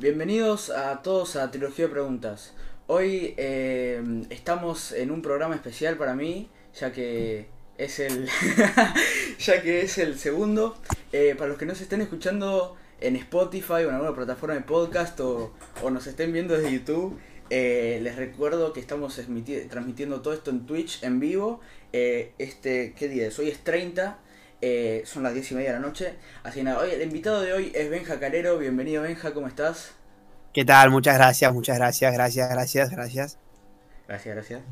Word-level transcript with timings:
Bienvenidos 0.00 0.70
a 0.70 1.02
todos 1.02 1.34
a 1.34 1.50
Trilogía 1.50 1.86
de 1.86 1.90
Preguntas. 1.90 2.52
Hoy 2.86 3.34
eh, 3.36 4.00
estamos 4.30 4.92
en 4.92 5.10
un 5.10 5.22
programa 5.22 5.56
especial 5.56 5.96
para 5.96 6.14
mí, 6.14 6.48
ya 6.78 6.92
que 6.92 7.48
es 7.78 7.98
el 7.98 8.28
ya 9.40 9.60
que 9.60 9.80
es 9.80 9.98
el 9.98 10.16
segundo. 10.16 10.76
Eh, 11.12 11.34
para 11.36 11.48
los 11.48 11.58
que 11.58 11.66
nos 11.66 11.80
estén 11.80 12.00
escuchando 12.00 12.76
en 13.00 13.16
Spotify 13.16 13.72
o 13.72 13.88
en 13.88 13.96
alguna 13.96 14.14
plataforma 14.14 14.54
de 14.54 14.60
podcast 14.60 15.18
o, 15.18 15.52
o 15.82 15.90
nos 15.90 16.06
estén 16.06 16.32
viendo 16.32 16.56
desde 16.56 16.72
YouTube, 16.74 17.18
eh, 17.50 17.98
les 18.00 18.14
recuerdo 18.14 18.72
que 18.72 18.78
estamos 18.78 19.16
transmitiendo 19.16 20.20
todo 20.20 20.32
esto 20.32 20.52
en 20.52 20.64
Twitch 20.64 21.02
en 21.02 21.18
vivo. 21.18 21.60
este, 21.90 22.94
¿qué 22.96 23.08
día 23.08 23.26
es? 23.26 23.36
Hoy 23.40 23.48
es 23.48 23.64
30 23.64 24.16
eh, 24.60 25.02
son 25.06 25.22
las 25.22 25.34
10 25.34 25.52
y 25.52 25.54
media 25.54 25.72
de 25.72 25.80
la 25.80 25.86
noche. 25.86 26.14
Así 26.42 26.62
nada, 26.62 26.80
hoy, 26.80 26.90
el 26.90 27.02
invitado 27.02 27.40
de 27.42 27.52
hoy 27.52 27.70
es 27.74 27.90
Benja 27.90 28.18
Calero. 28.18 28.58
Bienvenido, 28.58 29.02
Benja, 29.02 29.32
¿cómo 29.32 29.46
estás? 29.46 29.92
¿Qué 30.52 30.64
tal? 30.64 30.90
Muchas 30.90 31.16
gracias, 31.16 31.52
muchas 31.52 31.76
gracias, 31.78 32.12
gracias, 32.12 32.50
gracias, 32.50 32.90
gracias. 32.90 33.38
Gracias, 34.06 34.34
gracias. 34.34 34.62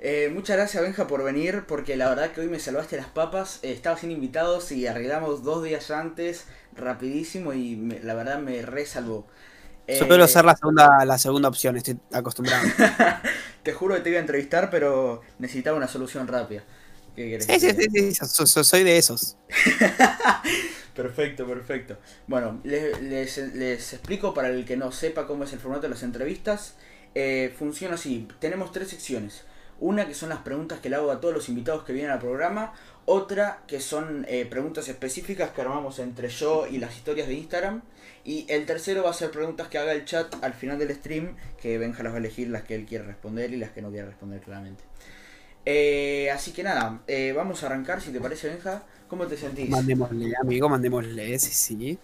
Eh, 0.00 0.30
muchas 0.32 0.56
gracias, 0.56 0.82
Benja, 0.82 1.06
por 1.06 1.24
venir, 1.24 1.64
porque 1.66 1.96
la 1.96 2.08
verdad 2.08 2.30
que 2.30 2.42
hoy 2.42 2.48
me 2.48 2.60
salvaste 2.60 2.96
las 2.96 3.06
papas. 3.06 3.58
Eh, 3.62 3.72
estaba 3.72 3.96
sin 3.96 4.10
invitados 4.10 4.70
y 4.70 4.86
arreglamos 4.86 5.42
dos 5.42 5.64
días 5.64 5.90
antes, 5.90 6.44
rapidísimo, 6.74 7.52
y 7.52 7.76
la 8.02 8.14
verdad 8.14 8.38
me 8.38 8.62
resalvó. 8.62 9.26
Suelo 9.88 10.28
ser 10.28 10.44
la 10.44 10.54
segunda, 10.54 11.04
la 11.06 11.18
segunda 11.18 11.48
opción, 11.48 11.76
estoy 11.76 11.98
acostumbrado. 12.12 12.68
te 13.62 13.72
juro 13.72 13.94
que 13.94 14.02
te 14.02 14.10
iba 14.10 14.18
a 14.18 14.20
entrevistar, 14.20 14.68
pero 14.70 15.22
necesitaba 15.38 15.78
una 15.78 15.88
solución 15.88 16.28
rápida 16.28 16.62
sí, 17.40 17.60
sí, 17.60 18.14
sí, 18.14 18.64
soy 18.64 18.84
de 18.84 18.98
esos. 18.98 19.36
perfecto, 20.98 21.46
perfecto. 21.46 21.96
Bueno, 22.26 22.60
les, 22.64 23.38
explico 23.38 24.34
para 24.34 24.48
el 24.48 24.64
que 24.64 24.76
no 24.76 24.90
sepa 24.90 25.28
cómo 25.28 25.44
es 25.44 25.52
el 25.52 25.60
formato 25.60 25.82
de 25.82 25.90
las 25.90 26.02
entrevistas. 26.02 26.74
Eh, 27.14 27.54
funciona 27.56 27.94
así, 27.94 28.26
tenemos 28.40 28.72
tres 28.72 28.88
secciones. 28.88 29.44
Una 29.78 30.08
que 30.08 30.14
son 30.14 30.28
las 30.28 30.40
preguntas 30.40 30.80
que 30.80 30.90
le 30.90 30.96
hago 30.96 31.12
a 31.12 31.20
todos 31.20 31.32
los 31.32 31.48
invitados 31.48 31.84
que 31.84 31.92
vienen 31.92 32.10
al 32.10 32.18
programa. 32.18 32.72
Otra 33.04 33.62
que 33.68 33.78
son 33.78 34.26
eh, 34.28 34.44
preguntas 34.50 34.88
específicas 34.88 35.50
que 35.50 35.60
armamos 35.60 36.00
entre 36.00 36.28
yo 36.30 36.66
y 36.66 36.78
las 36.78 36.96
historias 36.96 37.28
de 37.28 37.34
Instagram. 37.34 37.82
Y 38.24 38.44
el 38.48 38.66
tercero 38.66 39.04
va 39.04 39.10
a 39.10 39.14
ser 39.14 39.30
preguntas 39.30 39.68
que 39.68 39.78
haga 39.78 39.92
el 39.92 40.04
chat 40.04 40.34
al 40.42 40.52
final 40.52 40.80
del 40.80 40.92
stream, 40.96 41.36
que 41.62 41.78
Benja 41.78 42.02
las 42.02 42.12
va 42.12 42.16
a 42.16 42.18
elegir 42.18 42.48
las 42.48 42.64
que 42.64 42.74
él 42.74 42.86
quiere 42.86 43.04
responder 43.04 43.52
y 43.52 43.56
las 43.56 43.70
que 43.70 43.82
no 43.82 43.90
quiere 43.90 44.06
responder 44.06 44.40
claramente. 44.40 44.82
Eh, 45.64 46.28
así 46.32 46.50
que 46.50 46.64
nada, 46.64 47.02
vamos 47.36 47.62
a 47.62 47.66
arrancar, 47.66 48.00
si 48.00 48.10
te 48.10 48.20
parece, 48.20 48.48
Benja. 48.48 48.82
¿Cómo 49.08 49.26
te 49.26 49.36
sentís? 49.36 49.70
Mandémosle, 49.70 50.34
amigo, 50.40 50.68
mandémosle, 50.68 51.38
sí, 51.38 51.52
sí. 51.52 51.98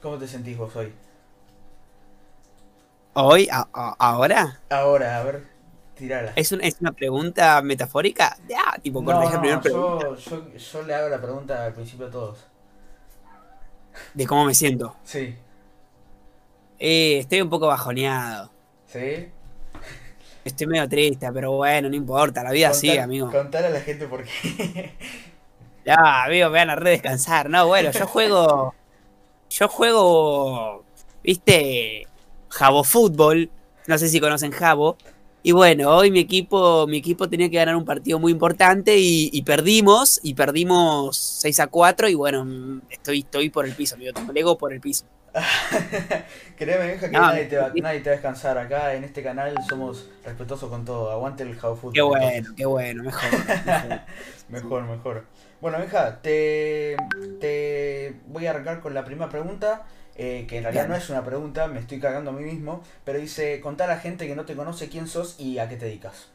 ¿Cómo 0.00 0.16
te 0.16 0.28
sentís 0.28 0.56
vos 0.56 0.74
hoy? 0.76 0.92
¿Hoy? 3.14 3.48
¿Ahora? 3.72 4.60
Ahora, 4.70 5.20
a 5.20 5.24
ver, 5.24 5.42
tirala. 5.94 6.32
¿Es, 6.36 6.52
¿Es 6.52 6.80
una 6.80 6.92
pregunta 6.92 7.60
metafórica? 7.62 8.38
Ya, 8.48 8.78
tipo, 8.80 9.02
no, 9.02 9.12
no, 9.12 9.62
yo, 9.62 10.16
yo, 10.16 10.54
yo, 10.56 10.82
le 10.84 10.94
hago 10.94 11.08
la 11.08 11.20
pregunta 11.20 11.64
al 11.64 11.74
principio 11.74 12.06
a 12.06 12.10
todos. 12.10 12.46
¿De 14.14 14.24
cómo 14.24 14.44
me 14.44 14.54
siento? 14.54 14.94
Sí. 15.02 15.36
Eh, 16.78 17.18
estoy 17.18 17.40
un 17.40 17.50
poco 17.50 17.66
bajoneado. 17.66 18.52
¿Sí? 18.86 19.32
Estoy 20.44 20.66
medio 20.68 20.88
triste, 20.88 21.30
pero 21.32 21.52
bueno, 21.52 21.88
no 21.88 21.96
importa, 21.96 22.44
la 22.44 22.52
vida 22.52 22.72
sigue, 22.72 23.00
amigo. 23.00 23.32
Contar 23.32 23.64
a 23.64 23.70
la 23.70 23.80
gente 23.80 24.06
por 24.06 24.22
qué. 24.22 24.94
Ya, 25.88 26.24
amigo, 26.24 26.50
me 26.50 26.58
van 26.58 26.68
a 26.68 26.76
re 26.76 26.90
descansar. 26.90 27.48
No, 27.48 27.66
bueno, 27.66 27.90
yo 27.92 28.06
juego. 28.06 28.74
Yo 29.48 29.68
juego. 29.68 30.84
¿Viste? 31.24 32.06
Jabo 32.50 32.84
Fútbol. 32.84 33.50
No 33.86 33.96
sé 33.96 34.08
si 34.08 34.20
conocen 34.20 34.52
Jabo. 34.52 34.98
Y 35.42 35.52
bueno, 35.52 35.96
hoy 35.96 36.10
mi 36.10 36.18
equipo, 36.18 36.86
mi 36.86 36.98
equipo 36.98 37.26
tenía 37.30 37.48
que 37.48 37.56
ganar 37.56 37.74
un 37.74 37.86
partido 37.86 38.18
muy 38.18 38.32
importante 38.32 38.96
y, 38.98 39.40
perdimos, 39.42 40.20
y 40.22 40.34
perdimos 40.34 41.16
6 41.16 41.60
a 41.60 41.66
4 41.68 42.08
y 42.08 42.14
bueno, 42.14 42.82
estoy, 42.90 43.20
estoy 43.20 43.48
por 43.48 43.64
el 43.64 43.72
piso, 43.72 43.94
amigo, 43.94 44.12
tengo 44.12 44.32
el 44.32 44.36
ego 44.36 44.58
por 44.58 44.74
el 44.74 44.80
piso. 44.80 45.06
Créeme, 46.56 46.98
que 46.98 47.08
nadie, 47.08 47.44
te 47.44 47.56
va, 47.56 47.70
nadie, 47.74 48.00
te 48.00 48.10
va, 48.10 48.12
a 48.12 48.16
descansar. 48.16 48.58
Acá 48.58 48.94
en 48.94 49.04
este 49.04 49.22
canal 49.22 49.54
somos 49.68 50.10
respetuosos 50.24 50.68
con 50.68 50.84
todo. 50.84 51.10
Aguante 51.10 51.44
el 51.44 51.56
How 51.62 51.76
Food. 51.76 51.92
Qué 51.94 52.02
bueno, 52.02 52.50
qué 52.56 52.66
bueno, 52.66 53.04
mejor. 53.04 53.30
Mejor, 54.48 54.82
mejor. 54.88 55.24
Bueno, 55.60 55.78
Benja, 55.78 56.22
te, 56.22 56.96
te 57.40 58.16
voy 58.28 58.46
a 58.46 58.50
arrancar 58.50 58.80
con 58.80 58.94
la 58.94 59.04
primera 59.04 59.28
pregunta. 59.28 59.86
Eh, 60.16 60.46
que 60.48 60.58
en 60.58 60.64
realidad 60.64 60.88
no 60.88 60.96
es 60.96 61.08
una 61.10 61.24
pregunta, 61.24 61.68
me 61.68 61.78
estoy 61.78 62.00
cagando 62.00 62.30
a 62.30 62.34
mí 62.34 62.44
mismo. 62.44 62.82
Pero 63.04 63.18
dice: 63.18 63.60
Contá 63.60 63.84
a 63.84 63.88
la 63.88 63.98
gente 63.98 64.26
que 64.26 64.36
no 64.36 64.44
te 64.44 64.56
conoce 64.56 64.88
quién 64.88 65.06
sos 65.06 65.38
y 65.38 65.58
a 65.58 65.68
qué 65.68 65.76
te 65.76 65.86
dedicas. 65.86 66.28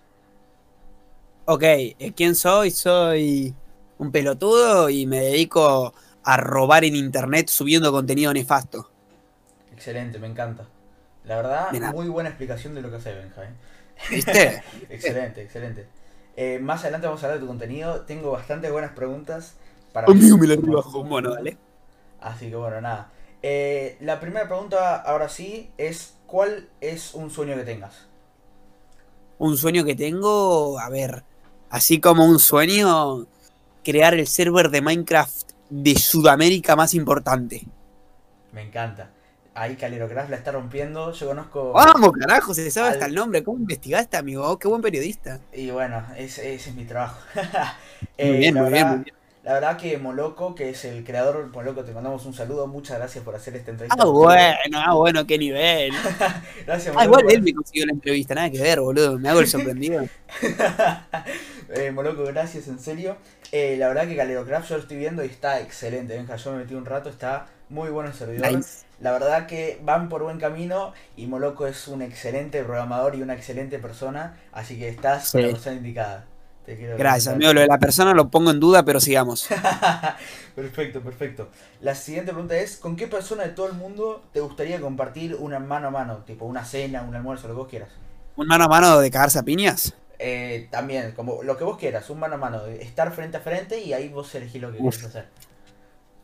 Ok, 1.45 1.63
eh, 1.63 2.13
¿quién 2.15 2.35
soy? 2.35 2.71
Soy 2.71 3.53
un 3.97 4.11
pelotudo 4.11 4.89
y 4.89 5.05
me 5.05 5.19
dedico 5.19 5.93
a 6.23 6.37
robar 6.37 6.85
en 6.85 6.95
internet 6.95 7.49
subiendo 7.49 7.91
contenido 7.91 8.33
nefasto. 8.33 8.89
Excelente, 9.73 10.19
me 10.19 10.27
encanta. 10.27 10.65
La 11.25 11.37
verdad, 11.37 11.71
muy 11.73 12.07
buena 12.07 12.29
explicación 12.29 12.75
de 12.75 12.81
lo 12.81 12.89
que 12.89 12.97
hace 12.97 13.13
Benja. 13.13 13.43
¿eh? 13.43 13.53
¿Viste? 14.09 14.63
excelente, 14.89 15.41
excelente. 15.41 15.87
Eh, 16.35 16.59
más 16.59 16.81
adelante 16.81 17.07
vamos 17.07 17.23
a 17.23 17.27
hablar 17.27 17.39
de 17.39 17.45
tu 17.45 17.47
contenido. 17.47 18.01
Tengo 18.01 18.31
bastantes 18.31 18.71
buenas 18.71 18.91
preguntas 18.91 19.55
para... 19.91 20.07
Amigo, 20.07 20.37
me 20.37 20.47
lo 20.47 20.83
Bueno, 21.03 21.33
dale. 21.33 21.57
Así 22.19 22.49
que 22.49 22.55
bueno, 22.55 22.81
nada. 22.81 23.11
Eh, 23.41 23.97
la 23.99 24.19
primera 24.19 24.47
pregunta, 24.47 24.95
ahora 24.95 25.27
sí, 25.27 25.69
es 25.77 26.15
¿cuál 26.25 26.69
es 26.81 27.13
un 27.13 27.29
sueño 27.29 27.55
que 27.55 27.63
tengas? 27.63 28.07
Un 29.37 29.57
sueño 29.57 29.83
que 29.83 29.95
tengo, 29.95 30.79
a 30.79 30.89
ver, 30.89 31.23
así 31.69 31.99
como 31.99 32.25
un 32.25 32.39
sueño, 32.39 33.27
crear 33.83 34.13
el 34.13 34.27
server 34.27 34.69
de 34.69 34.81
Minecraft 34.81 35.51
de 35.69 35.95
Sudamérica 35.95 36.75
más 36.75 36.93
importante. 36.93 37.67
Me 38.53 38.61
encanta. 38.61 39.09
Ahí 39.55 39.75
Calerograph 39.75 40.29
la 40.29 40.37
está 40.37 40.51
rompiendo. 40.51 41.11
Yo 41.13 41.27
conozco. 41.27 41.73
Vamos, 41.73 42.11
carajo, 42.13 42.53
se 42.53 42.71
sabe 42.71 42.89
hasta 42.89 43.05
el 43.05 43.13
nombre. 43.13 43.43
¿Cómo 43.43 43.59
investigaste, 43.59 44.17
amigo? 44.17 44.57
Qué 44.57 44.67
buen 44.67 44.81
periodista. 44.81 45.39
Y 45.51 45.69
bueno, 45.69 46.03
ese, 46.17 46.55
es 46.55 46.73
mi 46.73 46.85
trabajo. 46.85 47.19
muy 47.35 47.43
eh, 48.17 48.31
bien, 48.31 48.55
muy 48.55 48.71
bien, 48.71 48.87
muy 48.87 48.97
bien. 48.99 49.13
La 49.43 49.55
verdad 49.55 49.77
que 49.77 49.97
Moloco, 49.97 50.55
que 50.55 50.69
es 50.69 50.85
el 50.85 51.03
creador, 51.03 51.51
Moloco, 51.53 51.83
te 51.83 51.91
mandamos 51.91 52.25
un 52.25 52.33
saludo. 52.33 52.65
Muchas 52.65 52.97
gracias 52.97 53.23
por 53.25 53.35
hacer 53.35 53.55
esta 53.55 53.71
entrevista. 53.71 54.01
Ah, 54.01 54.05
bueno, 54.05 54.81
ah, 54.83 54.93
bueno, 54.93 55.27
qué 55.27 55.37
nivel. 55.37 55.91
gracias, 56.65 56.95
Moloco. 56.95 56.99
Ah, 56.99 57.21
igual 57.21 57.25
él 57.35 57.41
me 57.43 57.53
consiguió 57.53 57.85
la 57.85 57.91
entrevista, 57.91 58.33
nada 58.33 58.49
que 58.49 58.61
ver, 58.61 58.79
boludo. 58.79 59.19
Me 59.19 59.29
hago 59.29 59.41
el 59.41 59.47
sorprendido. 59.47 60.07
eh, 61.75 61.91
Moloco, 61.91 62.23
gracias, 62.23 62.69
en 62.69 62.79
serio. 62.79 63.17
Eh, 63.51 63.75
la 63.77 63.89
verdad 63.89 64.07
que 64.07 64.15
Calerocraft 64.15 64.69
yo 64.69 64.77
lo 64.77 64.81
estoy 64.81 64.97
viendo 64.97 65.23
y 65.23 65.27
está 65.27 65.59
excelente. 65.59 66.15
Venga, 66.15 66.37
yo 66.37 66.53
me 66.53 66.59
metí 66.59 66.73
un 66.73 66.85
rato, 66.85 67.09
está 67.09 67.45
muy 67.73 67.89
bueno 67.89 68.09
el 68.09 68.15
servidor. 68.15 68.63
La 69.01 69.11
verdad 69.11 69.47
que 69.47 69.81
van 69.83 70.07
por 70.07 70.23
buen 70.23 70.39
camino 70.39 70.93
y 71.17 71.25
Moloco 71.27 71.67
es 71.67 71.87
un 71.87 72.01
excelente 72.01 72.63
programador 72.63 73.15
y 73.15 73.21
una 73.21 73.33
excelente 73.33 73.79
persona. 73.79 74.37
Así 74.53 74.77
que 74.77 74.87
estás 74.87 75.31
con 75.31 75.41
la 75.41 75.49
persona 75.49 75.75
indicada. 75.75 76.25
Gracias, 76.65 77.33
amigo. 77.33 77.51
Lo 77.51 77.59
de 77.59 77.67
la 77.67 77.77
persona 77.77 78.13
lo 78.13 78.29
pongo 78.29 78.51
en 78.51 78.59
duda, 78.59 78.85
pero 78.85 79.01
sigamos. 79.01 79.49
perfecto, 80.55 81.01
perfecto. 81.01 81.49
La 81.81 81.93
siguiente 81.93 82.31
pregunta 82.31 82.55
es: 82.55 82.77
¿con 82.77 82.95
qué 82.95 83.07
persona 83.07 83.43
de 83.43 83.49
todo 83.49 83.67
el 83.67 83.73
mundo 83.73 84.23
te 84.31 84.39
gustaría 84.39 84.79
compartir 84.79 85.35
una 85.35 85.59
mano 85.59 85.89
a 85.89 85.91
mano? 85.91 86.17
Tipo 86.25 86.45
una 86.45 86.63
cena, 86.63 87.01
un 87.01 87.13
almuerzo, 87.15 87.49
lo 87.49 87.55
que 87.55 87.59
vos 87.59 87.67
quieras. 87.67 87.89
¿Un 88.37 88.47
mano 88.47 88.63
a 88.63 88.67
mano 88.69 88.99
de 88.99 89.11
cagarse 89.11 89.39
a 89.39 89.43
piñas? 89.43 89.93
Eh, 90.19 90.69
también, 90.71 91.11
como 91.11 91.43
lo 91.43 91.57
que 91.57 91.65
vos 91.65 91.77
quieras, 91.77 92.09
un 92.09 92.19
mano 92.19 92.35
a 92.35 92.37
mano. 92.37 92.65
Estar 92.65 93.11
frente 93.11 93.37
a 93.37 93.41
frente 93.41 93.81
y 93.81 93.91
ahí 93.91 94.07
vos 94.07 94.33
elegís 94.33 94.61
lo 94.61 94.71
que 94.71 94.77
quieres 94.77 95.03
hacer. 95.03 95.27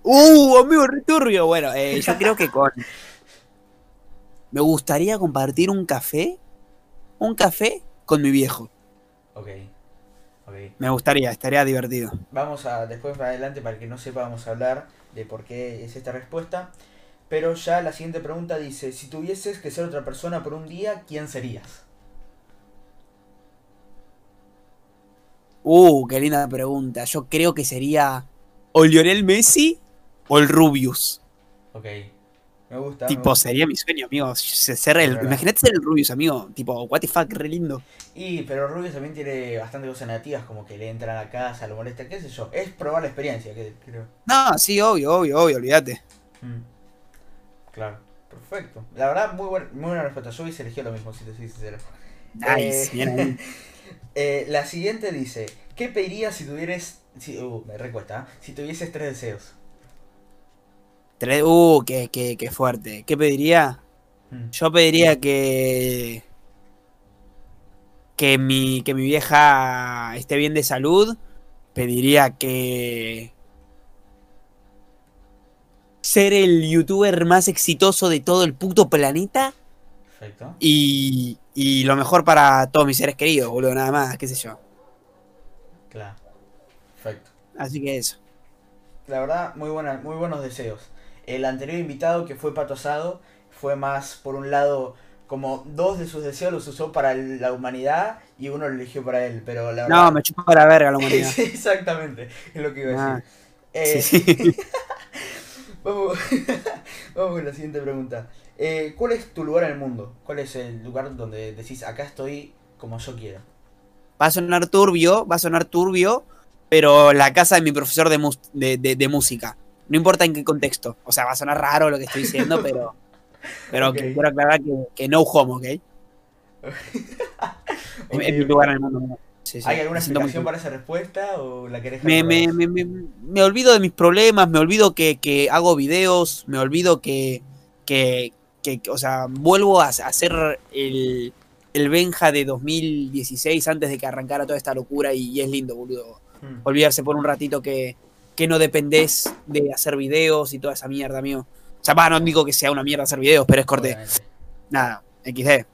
¡Uh, 0.03 0.57
amigo 0.57 0.87
returbio! 0.87 1.45
Bueno, 1.45 1.73
eh, 1.73 1.99
yo 2.01 2.17
creo 2.17 2.35
que 2.35 2.49
con. 2.49 2.71
Me 4.51 4.61
gustaría 4.61 5.19
compartir 5.19 5.69
un 5.69 5.85
café. 5.85 6.39
Un 7.19 7.35
café 7.35 7.83
con 8.05 8.21
mi 8.21 8.31
viejo. 8.31 8.69
Ok. 9.33 9.47
Me 10.77 10.89
gustaría, 10.89 11.31
estaría 11.31 11.63
divertido. 11.65 12.11
Vamos 12.31 12.65
a, 12.65 12.85
después 12.87 13.17
para 13.17 13.29
adelante, 13.29 13.61
para 13.61 13.77
que 13.77 13.87
no 13.87 13.97
sepa, 13.97 14.21
vamos 14.21 14.47
a 14.47 14.51
hablar 14.51 14.87
de 15.13 15.25
por 15.25 15.43
qué 15.43 15.83
es 15.83 15.95
esta 15.95 16.11
respuesta. 16.11 16.71
Pero 17.27 17.53
ya 17.53 17.81
la 17.81 17.93
siguiente 17.93 18.19
pregunta 18.19 18.57
dice, 18.57 18.91
si 18.91 19.07
tuvieses 19.07 19.59
que 19.59 19.69
ser 19.69 19.85
otra 19.85 20.03
persona 20.03 20.43
por 20.43 20.53
un 20.53 20.67
día, 20.67 21.03
¿quién 21.07 21.27
serías? 21.27 21.83
Uh, 25.63 26.07
qué 26.07 26.19
linda 26.19 26.47
pregunta. 26.47 27.03
Yo 27.03 27.27
creo 27.27 27.53
que 27.53 27.65
sería 27.65 28.25
o 28.71 28.85
Lionel 28.85 29.23
Messi 29.23 29.79
o 30.29 30.39
el 30.39 30.47
Rubius. 30.47 31.21
Ok. 31.73 31.85
Me 32.69 32.77
gusta. 32.77 33.07
Tipo, 33.07 33.35
sería 33.35 33.65
mi 33.67 33.75
sueño, 33.75 34.05
amigo. 34.05 34.35
Ser 34.35 34.97
el, 34.97 35.19
imagínate 35.23 35.59
ser 35.59 35.73
el 35.73 35.81
Rubius, 35.83 36.11
amigo. 36.11 36.51
Tipo, 36.53 36.83
what 36.83 37.01
the 37.01 37.07
fuck, 37.07 37.31
re 37.33 37.49
lindo. 37.49 37.83
Y, 38.13 38.43
pero 38.43 38.67
Rubius 38.67 38.93
también 38.93 39.13
tiene 39.15 39.57
bastante 39.57 39.87
cosas 39.87 40.07
negativas, 40.07 40.43
como 40.45 40.65
que 40.65 40.77
le 40.77 40.89
entran 40.89 41.15
a 41.17 41.23
la 41.23 41.29
casa, 41.31 41.67
lo 41.67 41.75
molesta, 41.75 42.07
qué 42.07 42.21
sé 42.21 42.29
yo. 42.29 42.49
Es 42.53 42.69
probar 42.69 43.01
la 43.01 43.07
experiencia, 43.07 43.53
creo. 43.53 44.07
No, 44.25 44.57
sí, 44.57 44.79
obvio, 44.81 45.13
obvio, 45.15 45.39
obvio, 45.41 45.57
olvídate. 45.57 46.01
Mm. 46.41 46.63
Claro. 47.71 47.99
Perfecto. 48.29 48.85
La 48.95 49.07
verdad, 49.07 49.33
muy, 49.33 49.47
buen, 49.47 49.69
muy 49.73 49.87
buena 49.89 50.03
respuesta. 50.03 50.29
Yo 50.31 50.43
hubiese 50.43 50.61
elegido 50.63 50.85
lo 50.85 50.91
mismo, 50.91 51.13
si 51.13 51.25
te 51.25 51.35
soy 51.35 51.49
sincero. 51.49 51.77
Nice, 52.33 52.89
Eh, 52.89 52.89
bien 52.93 53.39
eh, 54.15 54.45
la 54.49 54.65
siguiente 54.65 55.11
dice: 55.11 55.47
¿Qué 55.75 55.89
pedirías 55.89 56.35
si 56.35 56.45
tuvieras. 56.45 57.01
Si, 57.19 57.37
uh, 57.39 57.65
me 57.65 57.77
recuesta. 57.77 58.27
¿eh? 58.29 58.37
Si 58.41 58.53
tuvieses 58.53 58.91
tres 58.91 59.09
deseos. 59.13 59.55
Tres- 61.19 61.43
Uh, 61.45 61.83
qué, 61.85 62.09
qué, 62.11 62.35
qué 62.37 62.49
fuerte. 62.49 63.03
¿Qué 63.03 63.15
pediría? 63.17 63.79
Mm. 64.31 64.49
Yo 64.49 64.71
pediría 64.71 65.19
que. 65.19 66.23
Que 68.15 68.37
mi, 68.37 68.81
que 68.81 68.93
mi 68.93 69.03
vieja 69.03 70.15
esté 70.15 70.35
bien 70.37 70.53
de 70.53 70.63
salud. 70.63 71.15
Pediría 71.73 72.31
que. 72.31 73.33
Ser 76.01 76.33
el 76.33 76.67
youtuber 76.69 77.25
más 77.25 77.47
exitoso 77.47 78.09
de 78.09 78.19
todo 78.19 78.43
el 78.43 78.53
puto 78.53 78.89
planeta. 78.89 79.53
Perfecto. 80.17 80.55
Y, 80.59 81.37
y 81.53 81.83
lo 81.83 81.95
mejor 81.95 82.23
para 82.23 82.67
todos 82.71 82.87
mis 82.87 82.97
seres 82.97 83.15
queridos, 83.15 83.49
boludo, 83.51 83.75
nada 83.75 83.91
más, 83.91 84.17
qué 84.17 84.27
sé 84.27 84.35
yo. 84.35 84.59
Claro. 85.89 86.15
Perfecto. 86.95 87.29
Así 87.57 87.81
que 87.81 87.97
eso. 87.97 88.17
La 89.07 89.19
verdad, 89.19 89.55
muy, 89.55 89.69
buena, 89.69 89.99
muy 90.03 90.15
buenos 90.15 90.41
deseos. 90.41 90.89
El 91.35 91.45
anterior 91.45 91.79
invitado, 91.79 92.25
que 92.25 92.35
fue 92.35 92.53
Pato 92.53 92.73
Asado, 92.75 93.21
fue 93.51 93.75
más, 93.75 94.15
por 94.15 94.35
un 94.35 94.51
lado, 94.51 94.95
como 95.27 95.63
dos 95.67 95.99
de 95.99 96.07
sus 96.07 96.23
deseos 96.23 96.51
los 96.53 96.67
usó 96.67 96.91
para 96.91 97.13
la 97.13 97.53
humanidad 97.53 98.19
y 98.37 98.49
uno 98.49 98.67
lo 98.69 98.75
eligió 98.75 99.03
para 99.03 99.25
él. 99.25 99.43
Pero 99.45 99.71
la 99.71 99.83
verdad. 99.89 99.95
No, 99.95 100.11
me 100.11 100.21
chupa 100.23 100.53
la 100.55 100.65
verga 100.65 100.91
la 100.91 100.97
humanidad. 100.99 101.35
Sí, 101.35 101.43
exactamente, 101.43 102.29
es 102.53 102.61
lo 102.61 102.73
que 102.73 102.81
iba 102.81 102.89
a 102.89 102.93
Ah, 102.93 102.93
decir. 102.93 103.23
Eh, 103.73 104.01
sí, 104.01 104.21
sí. 104.21 104.55
Vamos, 105.83 106.17
vamos 107.15 107.31
con 107.35 107.45
la 107.45 107.53
siguiente 107.53 107.81
pregunta. 107.81 108.29
Eh, 108.57 108.93
¿Cuál 108.97 109.13
es 109.13 109.33
tu 109.33 109.43
lugar 109.43 109.63
en 109.65 109.71
el 109.71 109.77
mundo? 109.77 110.15
¿Cuál 110.23 110.39
es 110.39 110.55
el 110.55 110.83
lugar 110.83 111.15
donde 111.15 111.53
decís, 111.53 111.83
acá 111.83 112.03
estoy 112.03 112.53
como 112.77 112.97
yo 112.99 113.15
quiero? 113.15 113.41
Va 114.21 114.27
a 114.27 114.31
sonar 114.31 114.65
turbio, 114.75 115.25
va 115.27 115.35
a 115.37 115.39
sonar 115.39 115.65
turbio, 115.65 116.23
pero 116.69 117.13
la 117.13 117.33
casa 117.33 117.55
de 117.55 117.61
mi 117.61 117.71
profesor 117.71 118.09
de, 118.09 118.19
de, 118.53 118.77
de- 118.77 118.95
de 118.95 119.07
música. 119.07 119.57
No 119.89 119.97
importa 119.97 120.23
en 120.25 120.33
qué 120.33 120.43
contexto. 120.43 120.97
O 121.03 121.11
sea, 121.11 121.25
va 121.25 121.31
a 121.31 121.35
sonar 121.35 121.59
raro 121.59 121.89
lo 121.89 121.97
que 121.97 122.05
estoy 122.05 122.21
diciendo, 122.23 122.59
pero, 122.63 122.93
pero 123.71 123.89
Ok. 123.89 123.95
que 123.97 124.13
quiero 124.13 124.29
aclarar 124.29 124.61
que, 124.61 124.71
que 124.95 125.07
no 125.07 125.21
homo, 125.21 125.55
¿ok? 125.57 125.63
Es- 128.09 128.15
Ok, 128.17 128.21
es 128.23 128.33
mi 128.33 128.45
lugar 128.45 128.69
en 128.69 128.75
el 128.75 128.79
mundo. 128.81 129.19
Sí, 129.43 129.61
sí, 129.61 129.67
¿Hay 129.69 129.79
alguna 129.79 129.99
explicación 129.99 130.43
para 130.43 130.57
esa 130.57 130.69
respuesta 130.69 131.41
o 131.41 131.67
la 131.67 131.81
querés 131.81 132.03
me, 132.03 132.23
me, 132.23 132.51
me, 132.53 132.67
me- 132.67 132.85
me 132.85 133.41
olvido 133.43 133.73
de 133.73 133.79
mis 133.79 133.91
problemas, 133.91 134.47
me 134.49 134.59
olvido 134.59 134.93
que, 134.93 135.17
que 135.17 135.49
hago 135.49 135.75
videos, 135.75 136.43
me 136.47 136.59
olvido 136.59 137.01
que, 137.01 137.41
que, 137.85 138.31
que- 138.61 138.81
o 138.89 138.97
sea, 138.97 139.25
vuelvo 139.29 139.81
a, 139.81 139.91
ser 139.91 140.59
el, 140.71 141.33
el 141.73 141.89
Benja 141.89 142.31
de 142.31 142.45
2016 142.45 143.67
antes 143.67 143.89
de 143.89 143.97
que 143.97 144.05
arrancara 144.05 144.45
toda 144.45 144.57
esta 144.57 144.73
locura 144.75 145.13
y, 145.13 145.29
y 145.31 145.41
es 145.41 145.49
lindo, 145.49 145.75
boludo. 145.75 146.05
vos? 146.07 146.21
Mm, 146.41 146.59
olvidarse 146.63 147.03
por 147.03 147.15
un 147.15 147.23
ratito 147.23 147.61
que, 147.61 147.95
que 148.39 148.47
no 148.47 148.57
dependés 148.57 149.29
de 149.47 149.73
hacer 149.73 149.97
videos 149.97 150.53
y 150.53 150.59
toda 150.59 150.73
esa 150.73 150.87
mierda, 150.87 151.19
amigo. 151.19 151.41
O 151.41 151.83
sea, 151.83 151.93
no 152.09 152.21
digo 152.21 152.45
que 152.45 152.53
sea 152.53 152.71
una 152.71 152.83
mierda 152.83 153.03
hacer 153.03 153.19
videos, 153.19 153.45
pero 153.45 153.59
es 153.59 153.65
corte. 153.65 153.89
obviamente. 153.89 154.13
Nada, 154.69 155.03
XD. 155.25 155.65